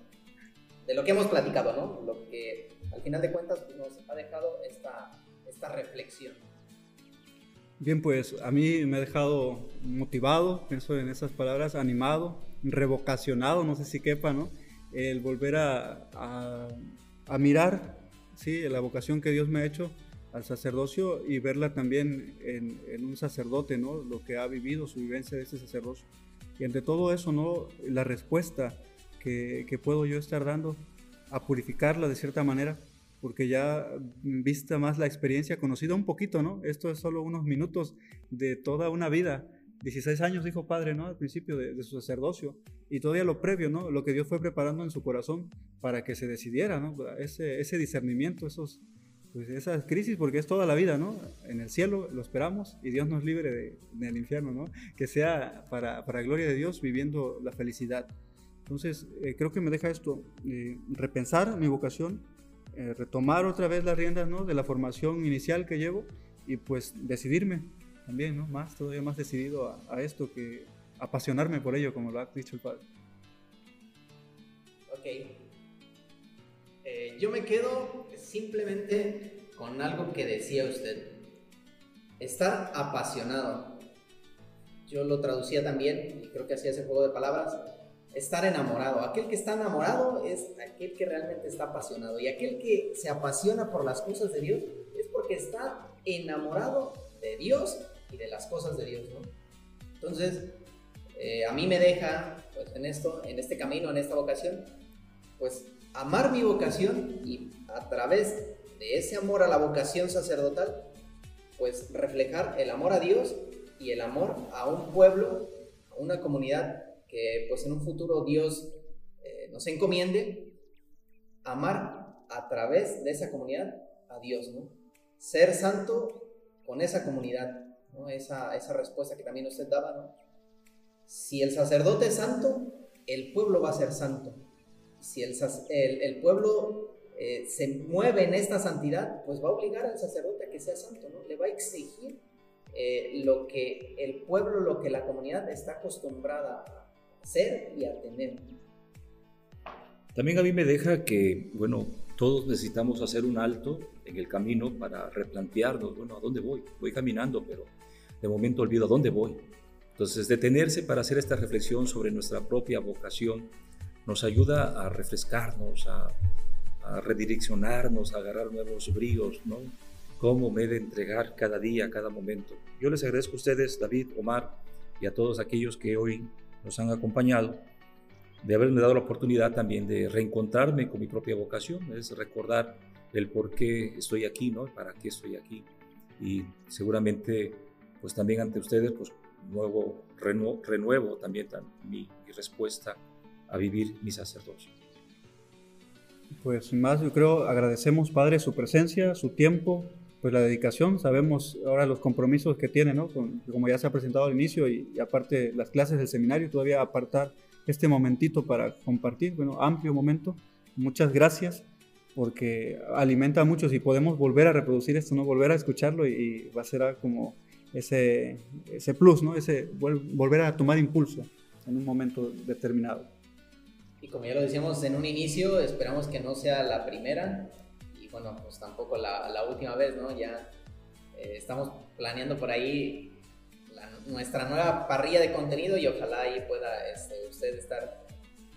de 0.86 0.94
lo 0.94 1.02
que 1.02 1.12
hemos 1.12 1.26
platicado, 1.26 1.72
¿no? 1.72 2.02
Lo 2.04 2.28
que 2.28 2.68
al 2.92 3.00
final 3.00 3.22
de 3.22 3.32
cuentas 3.32 3.64
nos 3.76 3.98
ha 4.08 4.14
dejado 4.14 4.60
esta 4.68 5.10
esta 5.50 5.68
reflexión? 5.68 6.32
Bien, 7.78 8.02
pues 8.02 8.36
a 8.42 8.50
mí 8.50 8.84
me 8.86 8.98
ha 8.98 9.00
dejado 9.00 9.58
motivado, 9.82 10.68
pienso 10.68 10.98
en 10.98 11.08
esas 11.08 11.30
palabras, 11.30 11.74
animado, 11.74 12.38
revocacionado, 12.62 13.64
no 13.64 13.74
sé 13.74 13.84
si 13.84 14.00
quepa, 14.00 14.32
¿no? 14.32 14.50
El 14.92 15.20
volver 15.20 15.56
a, 15.56 16.08
a, 17.26 17.38
mirar, 17.38 17.98
sí, 18.34 18.62
la 18.68 18.80
vocación 18.80 19.20
que 19.20 19.30
Dios 19.30 19.48
me 19.48 19.60
ha 19.60 19.64
hecho 19.64 19.90
al 20.32 20.44
sacerdocio 20.44 21.24
y 21.26 21.38
verla 21.38 21.74
también 21.74 22.36
en, 22.40 22.80
en, 22.88 23.04
un 23.04 23.16
sacerdote, 23.16 23.78
¿no? 23.78 24.02
Lo 24.02 24.24
que 24.24 24.36
ha 24.36 24.46
vivido, 24.46 24.86
su 24.86 25.00
vivencia 25.00 25.36
de 25.36 25.44
ese 25.44 25.58
sacerdocio. 25.58 26.04
Y 26.58 26.64
entre 26.64 26.82
todo 26.82 27.12
eso, 27.12 27.32
¿no? 27.32 27.68
La 27.86 28.04
respuesta 28.04 28.74
que, 29.20 29.66
que 29.68 29.78
puedo 29.78 30.06
yo 30.06 30.18
estar 30.18 30.44
dando 30.44 30.76
a 31.30 31.46
purificarla 31.46 32.08
de 32.08 32.16
cierta 32.16 32.42
manera 32.44 32.78
porque 33.20 33.48
ya 33.48 33.86
vista 34.22 34.78
más 34.78 34.98
la 34.98 35.06
experiencia, 35.06 35.58
conocida 35.58 35.94
un 35.94 36.04
poquito, 36.04 36.42
¿no? 36.42 36.60
Esto 36.64 36.90
es 36.90 36.98
solo 36.98 37.22
unos 37.22 37.44
minutos 37.44 37.94
de 38.30 38.56
toda 38.56 38.88
una 38.88 39.08
vida. 39.08 39.46
16 39.82 40.20
años, 40.20 40.44
dijo 40.44 40.66
padre, 40.66 40.94
¿no? 40.94 41.06
Al 41.06 41.16
principio 41.16 41.56
de, 41.56 41.82
su 41.82 42.00
sacerdocio. 42.00 42.56
Y 42.88 43.00
todavía 43.00 43.24
lo 43.24 43.40
previo, 43.40 43.70
¿no? 43.70 43.90
Lo 43.90 44.04
que 44.04 44.12
Dios 44.12 44.26
fue 44.26 44.40
preparando 44.40 44.82
en 44.82 44.90
su 44.90 45.02
corazón 45.02 45.50
para 45.80 46.04
que 46.04 46.14
se 46.14 46.26
decidiera, 46.26 46.80
¿no? 46.80 46.96
Ese, 47.18 47.60
ese 47.60 47.78
discernimiento, 47.78 48.46
esos, 48.46 48.80
pues 49.32 49.48
esas 49.48 49.84
crisis, 49.84 50.16
porque 50.16 50.38
es 50.38 50.46
toda 50.46 50.66
la 50.66 50.74
vida, 50.74 50.98
¿no? 50.98 51.20
En 51.44 51.60
el 51.60 51.70
cielo 51.70 52.08
lo 52.10 52.20
esperamos 52.20 52.76
y 52.82 52.90
Dios 52.90 53.08
nos 53.08 53.24
libre 53.24 53.78
del 53.92 54.16
infierno, 54.16 54.52
¿no? 54.52 54.66
Que 54.96 55.06
sea 55.06 55.66
para, 55.70 56.04
para 56.04 56.22
gloria 56.22 56.46
de 56.46 56.54
Dios 56.54 56.80
viviendo 56.80 57.38
la 57.42 57.52
felicidad. 57.52 58.08
Entonces, 58.70 59.08
eh, 59.22 59.34
creo 59.36 59.50
que 59.50 59.60
me 59.60 59.70
deja 59.70 59.88
esto, 59.88 60.22
eh, 60.44 60.78
repensar 60.90 61.56
mi 61.58 61.66
vocación, 61.66 62.22
eh, 62.76 62.94
retomar 62.96 63.44
otra 63.44 63.66
vez 63.66 63.82
las 63.82 63.98
riendas 63.98 64.28
¿no? 64.28 64.44
de 64.44 64.54
la 64.54 64.62
formación 64.62 65.26
inicial 65.26 65.66
que 65.66 65.76
llevo 65.76 66.04
y 66.46 66.56
pues 66.56 66.94
decidirme 66.96 67.62
también, 68.10 68.36
¿no? 68.36 68.46
más, 68.48 68.74
todavía 68.74 69.00
más 69.02 69.16
decidido 69.16 69.78
a, 69.88 70.02
esto 70.02 70.32
que 70.34 70.64
apasionarme 70.98 71.60
por 71.60 71.76
ello, 71.76 71.94
como 71.94 72.10
lo 72.10 72.18
ha 72.18 72.26
dicho 72.26 72.56
el 72.56 72.60
padre. 72.60 72.80
Ok. 74.92 75.06
Eh, 76.84 77.16
yo 77.20 77.30
me 77.30 77.44
quedo 77.44 78.08
simplemente 78.16 79.48
con 79.56 79.80
algo 79.80 80.12
que 80.12 80.26
decía 80.26 80.64
usted. 80.64 81.06
estar 82.18 82.72
apasionado. 82.74 83.78
Yo 84.88 85.04
lo 85.04 85.20
traducía 85.20 85.62
también, 85.62 86.20
y 86.24 86.28
creo 86.30 86.48
que 86.48 86.54
hacía 86.54 86.72
ese 86.72 86.84
juego 86.86 87.06
de 87.06 87.10
palabras, 87.10 87.56
estar 88.12 88.44
enamorado. 88.44 89.02
Aquel 89.02 89.28
que 89.28 89.36
está 89.36 89.52
enamorado 89.52 90.24
es 90.24 90.48
aquel 90.58 90.94
que 90.94 91.06
realmente 91.06 91.46
está 91.46 91.66
apasionado. 91.66 92.18
Y 92.18 92.26
aquel 92.26 92.58
que 92.58 92.92
se 92.96 93.08
apasiona 93.08 93.70
por 93.70 93.84
las 93.84 94.02
cosas 94.02 94.32
de 94.32 94.40
Dios 94.40 94.62
es 94.98 95.06
porque 95.06 95.34
está 95.34 95.86
enamorado 96.04 96.92
de 97.20 97.36
Dios 97.36 97.78
y 98.12 98.16
de 98.16 98.28
las 98.28 98.46
cosas 98.46 98.76
de 98.76 98.84
Dios, 98.84 99.08
¿no? 99.10 99.20
Entonces, 99.94 100.52
eh, 101.16 101.44
a 101.44 101.52
mí 101.52 101.66
me 101.66 101.78
deja, 101.78 102.44
pues 102.54 102.74
en 102.74 102.86
esto, 102.86 103.22
en 103.24 103.38
este 103.38 103.58
camino, 103.58 103.90
en 103.90 103.98
esta 103.98 104.14
vocación, 104.14 104.64
pues 105.38 105.66
amar 105.92 106.32
mi 106.32 106.42
vocación 106.42 107.20
y 107.24 107.50
a 107.68 107.88
través 107.88 108.36
de 108.78 108.96
ese 108.96 109.16
amor 109.16 109.42
a 109.42 109.48
la 109.48 109.58
vocación 109.58 110.08
sacerdotal, 110.08 110.82
pues 111.58 111.92
reflejar 111.92 112.56
el 112.58 112.70
amor 112.70 112.92
a 112.92 113.00
Dios 113.00 113.36
y 113.78 113.90
el 113.90 114.00
amor 114.00 114.36
a 114.52 114.66
un 114.66 114.92
pueblo, 114.92 115.50
a 115.90 115.96
una 115.96 116.20
comunidad 116.20 116.84
que 117.08 117.46
pues 117.48 117.66
en 117.66 117.72
un 117.72 117.82
futuro 117.82 118.24
Dios 118.24 118.72
eh, 119.22 119.48
nos 119.52 119.66
encomiende, 119.66 120.52
amar 121.44 122.16
a 122.30 122.48
través 122.48 123.04
de 123.04 123.10
esa 123.10 123.30
comunidad 123.30 123.82
a 124.08 124.20
Dios, 124.20 124.48
¿no? 124.48 124.68
Ser 125.18 125.52
santo 125.52 126.22
con 126.64 126.80
esa 126.80 127.04
comunidad, 127.04 127.66
¿no? 127.92 128.08
Esa, 128.08 128.54
esa 128.56 128.72
respuesta 128.72 129.16
que 129.16 129.22
también 129.22 129.46
usted 129.46 129.68
daba. 129.68 130.16
Si 131.06 131.42
el 131.42 131.52
sacerdote 131.52 132.06
es 132.06 132.14
santo, 132.14 132.72
el 133.06 133.32
pueblo 133.32 133.60
va 133.60 133.70
a 133.70 133.74
ser 133.74 133.92
santo. 133.92 134.34
Si 135.00 135.22
el, 135.22 135.34
el 135.70 136.20
pueblo 136.20 136.90
eh, 137.22 137.46
se 137.48 137.68
mueve 137.68 138.24
en 138.24 138.32
esta 138.32 138.58
santidad, 138.58 139.22
pues 139.26 139.44
va 139.44 139.48
a 139.48 139.52
obligar 139.52 139.84
al 139.84 139.98
sacerdote 139.98 140.46
a 140.46 140.50
que 140.50 140.58
sea 140.58 140.74
santo, 140.74 141.08
¿no? 141.10 141.22
Le 141.28 141.36
va 141.36 141.46
a 141.46 141.48
exigir 141.48 142.18
eh, 142.72 143.22
lo 143.24 143.46
que 143.46 143.94
el 143.98 144.22
pueblo, 144.22 144.60
lo 144.60 144.80
que 144.80 144.88
la 144.88 145.04
comunidad 145.04 145.50
está 145.50 145.72
acostumbrada 145.72 146.64
a 146.66 147.22
hacer 147.22 147.74
y 147.76 147.84
a 147.84 148.00
tener. 148.00 148.36
También 150.14 150.38
a 150.38 150.42
mí 150.42 150.52
me 150.52 150.64
deja 150.64 151.04
que, 151.04 151.50
bueno, 151.52 151.88
todos 152.16 152.46
necesitamos 152.46 153.02
hacer 153.02 153.26
un 153.26 153.36
alto 153.36 153.80
en 154.06 154.16
el 154.16 154.26
camino 154.26 154.72
para 154.78 155.10
replantearnos, 155.10 155.96
bueno, 155.96 156.16
¿a 156.16 156.20
dónde 156.20 156.40
voy? 156.40 156.64
Voy 156.80 156.92
caminando, 156.92 157.44
pero 157.46 157.64
de 158.20 158.28
momento 158.28 158.62
olvido 158.62 158.84
a 158.86 158.88
dónde 158.88 159.10
voy. 159.10 159.36
Entonces, 159.92 160.28
detenerse 160.28 160.82
para 160.82 161.02
hacer 161.02 161.18
esta 161.18 161.36
reflexión 161.36 161.86
sobre 161.86 162.10
nuestra 162.10 162.40
propia 162.40 162.80
vocación 162.80 163.48
nos 164.06 164.24
ayuda 164.24 164.84
a 164.84 164.88
refrescarnos, 164.88 165.86
a 165.86 166.08
a 166.84 167.00
redireccionarnos, 167.00 168.14
a 168.14 168.18
agarrar 168.18 168.52
nuevos 168.52 168.92
bríos, 168.92 169.40
¿no? 169.44 169.58
Cómo 170.18 170.50
me 170.50 170.64
he 170.64 170.68
de 170.68 170.76
entregar 170.78 171.34
cada 171.34 171.58
día, 171.58 171.90
cada 171.90 172.10
momento. 172.10 172.54
Yo 172.80 172.90
les 172.90 173.02
agradezco 173.04 173.32
a 173.32 173.36
ustedes, 173.36 173.78
David, 173.78 174.08
Omar, 174.18 174.58
y 175.00 175.06
a 175.06 175.14
todos 175.14 175.38
aquellos 175.40 175.76
que 175.76 175.96
hoy 175.96 176.26
nos 176.64 176.78
han 176.78 176.90
acompañado, 176.90 177.56
de 178.42 178.54
haberme 178.54 178.80
dado 178.80 178.94
la 178.94 179.00
oportunidad 179.00 179.54
también 179.54 179.86
de 179.86 180.08
reencontrarme 180.08 180.88
con 180.88 181.00
mi 181.00 181.06
propia 181.06 181.36
vocación, 181.36 181.80
es 181.96 182.16
recordar 182.16 182.76
el 183.12 183.28
por 183.28 183.50
qué 183.54 183.94
estoy 183.96 184.24
aquí, 184.24 184.50
¿no? 184.50 184.66
¿Para 184.66 184.92
qué 184.94 185.08
estoy 185.08 185.36
aquí? 185.36 185.64
Y 186.20 186.44
seguramente, 186.68 187.52
pues 188.00 188.14
también 188.14 188.40
ante 188.40 188.58
ustedes, 188.58 188.92
pues 188.92 189.12
nuevo, 189.50 190.02
renuevo, 190.18 191.16
también 191.16 191.48
mi, 191.88 192.08
mi 192.26 192.32
respuesta 192.32 192.96
a 193.48 193.56
vivir 193.56 193.94
mi 194.02 194.10
sacerdocio. 194.10 194.70
Pues 196.42 196.66
sin 196.66 196.80
más, 196.80 197.00
yo 197.00 197.12
creo, 197.12 197.44
agradecemos, 197.44 198.10
Padre, 198.10 198.38
su 198.38 198.54
presencia, 198.54 199.14
su 199.14 199.30
tiempo, 199.30 199.84
pues 200.20 200.32
la 200.32 200.40
dedicación. 200.40 200.98
Sabemos 200.98 201.58
ahora 201.66 201.86
los 201.86 202.00
compromisos 202.00 202.56
que 202.56 202.68
tiene, 202.68 202.94
¿no? 202.94 203.08
como 203.08 203.68
ya 203.68 203.78
se 203.78 203.86
ha 203.86 203.92
presentado 203.92 204.26
al 204.26 204.32
inicio 204.32 204.68
y, 204.68 204.98
aparte 205.00 205.52
las 205.54 205.70
clases 205.70 205.98
del 205.98 206.08
seminario, 206.08 206.50
todavía 206.50 206.80
apartar 206.80 207.32
este 207.66 207.88
momentito 207.88 208.46
para 208.46 208.76
compartir, 208.84 209.34
bueno, 209.34 209.60
amplio 209.60 209.92
momento. 209.92 210.36
Muchas 210.76 211.12
gracias 211.12 211.64
porque 212.14 212.78
alimenta 212.94 213.42
a 213.42 213.44
muchos 213.44 213.72
y 213.72 213.78
podemos 213.78 214.18
volver 214.18 214.46
a 214.46 214.52
reproducir 214.52 214.96
esto, 214.96 215.14
¿no? 215.14 215.24
Volver 215.24 215.52
a 215.52 215.54
escucharlo 215.54 216.06
y, 216.06 216.50
va 216.56 216.62
a 216.62 216.64
ser 216.64 216.96
como 217.00 217.34
ese, 217.72 218.38
ese 218.70 218.94
plus, 218.94 219.22
¿no? 219.22 219.36
Ese 219.36 219.68
volver 219.72 220.40
a 220.42 220.56
tomar 220.56 220.78
impulso 220.78 221.24
en 221.66 221.76
un 221.76 221.84
momento 221.84 222.30
determinado. 222.30 223.04
Y 224.00 224.08
como 224.08 224.24
ya 224.24 224.34
lo 224.34 224.40
decíamos 224.40 224.82
en 224.82 224.94
un 224.94 225.04
inicio, 225.04 225.60
esperamos 225.60 226.08
que 226.08 226.20
no 226.20 226.34
sea 226.34 226.62
la 226.62 226.86
primera 226.86 227.50
y 228.00 228.08
bueno, 228.08 228.34
pues 228.42 228.58
tampoco 228.58 228.96
la, 228.96 229.28
la 229.28 229.44
última 229.44 229.76
vez, 229.76 229.96
¿no? 229.96 230.16
Ya 230.16 230.50
eh, 231.18 231.34
estamos 231.36 231.70
planeando 231.96 232.38
por 232.38 232.50
ahí 232.50 233.12
nuestra 234.06 234.48
nueva 234.48 234.88
parrilla 234.88 235.20
de 235.20 235.32
contenido 235.32 235.76
y 235.76 235.86
ojalá 235.86 236.22
ahí 236.22 236.42
pueda 236.48 236.90
este, 236.90 237.14
usted 237.28 237.54
estar 237.58 238.06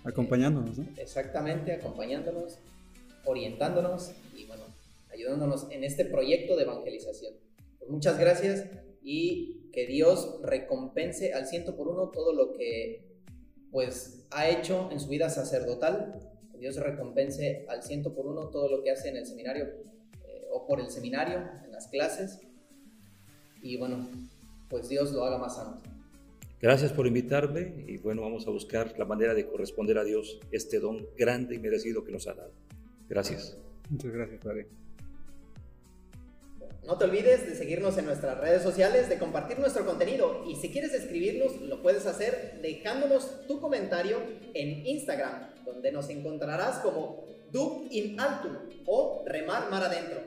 acompañándonos, 0.03 0.77
¿no? 0.77 0.87
Exactamente, 0.97 1.73
acompañándonos, 1.73 2.59
orientándonos 3.25 4.11
y 4.35 4.45
bueno, 4.45 4.63
ayudándonos 5.11 5.69
en 5.71 5.83
este 5.83 6.05
proyecto 6.05 6.55
de 6.55 6.63
evangelización. 6.63 7.33
Pues 7.79 7.91
muchas 7.91 8.17
gracias 8.17 8.65
y 9.03 9.69
que 9.73 9.85
Dios 9.85 10.39
recompense 10.43 11.33
al 11.33 11.45
ciento 11.45 11.75
por 11.75 11.87
uno 11.87 12.09
todo 12.09 12.33
lo 12.33 12.53
que 12.53 13.13
pues 13.71 14.25
ha 14.31 14.47
hecho 14.47 14.89
en 14.91 14.99
su 14.99 15.09
vida 15.09 15.29
sacerdotal. 15.29 16.21
Que 16.51 16.59
Dios 16.59 16.77
recompense 16.77 17.65
al 17.67 17.83
ciento 17.83 18.13
por 18.13 18.27
uno 18.27 18.49
todo 18.49 18.69
lo 18.69 18.83
que 18.83 18.91
hace 18.91 19.09
en 19.09 19.17
el 19.17 19.25
seminario 19.25 19.65
eh, 19.65 20.47
o 20.53 20.65
por 20.65 20.79
el 20.79 20.89
seminario, 20.89 21.39
en 21.65 21.71
las 21.71 21.87
clases. 21.87 22.39
Y 23.61 23.77
bueno, 23.77 24.07
pues 24.69 24.87
Dios 24.89 25.11
lo 25.11 25.25
haga 25.25 25.37
más 25.37 25.55
santo. 25.55 25.89
Gracias 26.61 26.93
por 26.93 27.07
invitarme 27.07 27.83
y 27.87 27.97
bueno, 27.97 28.21
vamos 28.21 28.47
a 28.47 28.51
buscar 28.51 28.97
la 28.97 29.03
manera 29.03 29.33
de 29.33 29.45
corresponder 29.45 29.97
a 29.97 30.05
Dios 30.05 30.39
este 30.51 30.79
don 30.79 31.05
grande 31.17 31.55
y 31.55 31.59
merecido 31.59 32.05
que 32.05 32.11
nos 32.13 32.27
ha 32.27 32.35
dado. 32.35 32.53
Gracias. 33.09 33.57
Muchas 33.89 34.11
gracias, 34.11 34.39
Padre. 34.41 34.82
No 36.85 36.97
te 36.97 37.05
olvides 37.05 37.47
de 37.47 37.55
seguirnos 37.55 37.97
en 37.97 38.05
nuestras 38.05 38.37
redes 38.39 38.61
sociales, 38.61 39.07
de 39.07 39.17
compartir 39.17 39.57
nuestro 39.57 39.85
contenido 39.85 40.43
y 40.45 40.57
si 40.57 40.69
quieres 40.69 40.93
escribirnos 40.93 41.61
lo 41.61 41.81
puedes 41.81 42.05
hacer 42.05 42.59
dejándonos 42.61 43.47
tu 43.47 43.61
comentario 43.61 44.17
en 44.53 44.85
Instagram, 44.85 45.63
donde 45.63 45.93
nos 45.93 46.09
encontrarás 46.09 46.79
como 46.79 47.23
Dub 47.51 47.87
in 47.89 48.19
Altum 48.19 48.57
o 48.85 49.23
Remar 49.25 49.71
Mar 49.71 49.83
Adentro. 49.83 50.19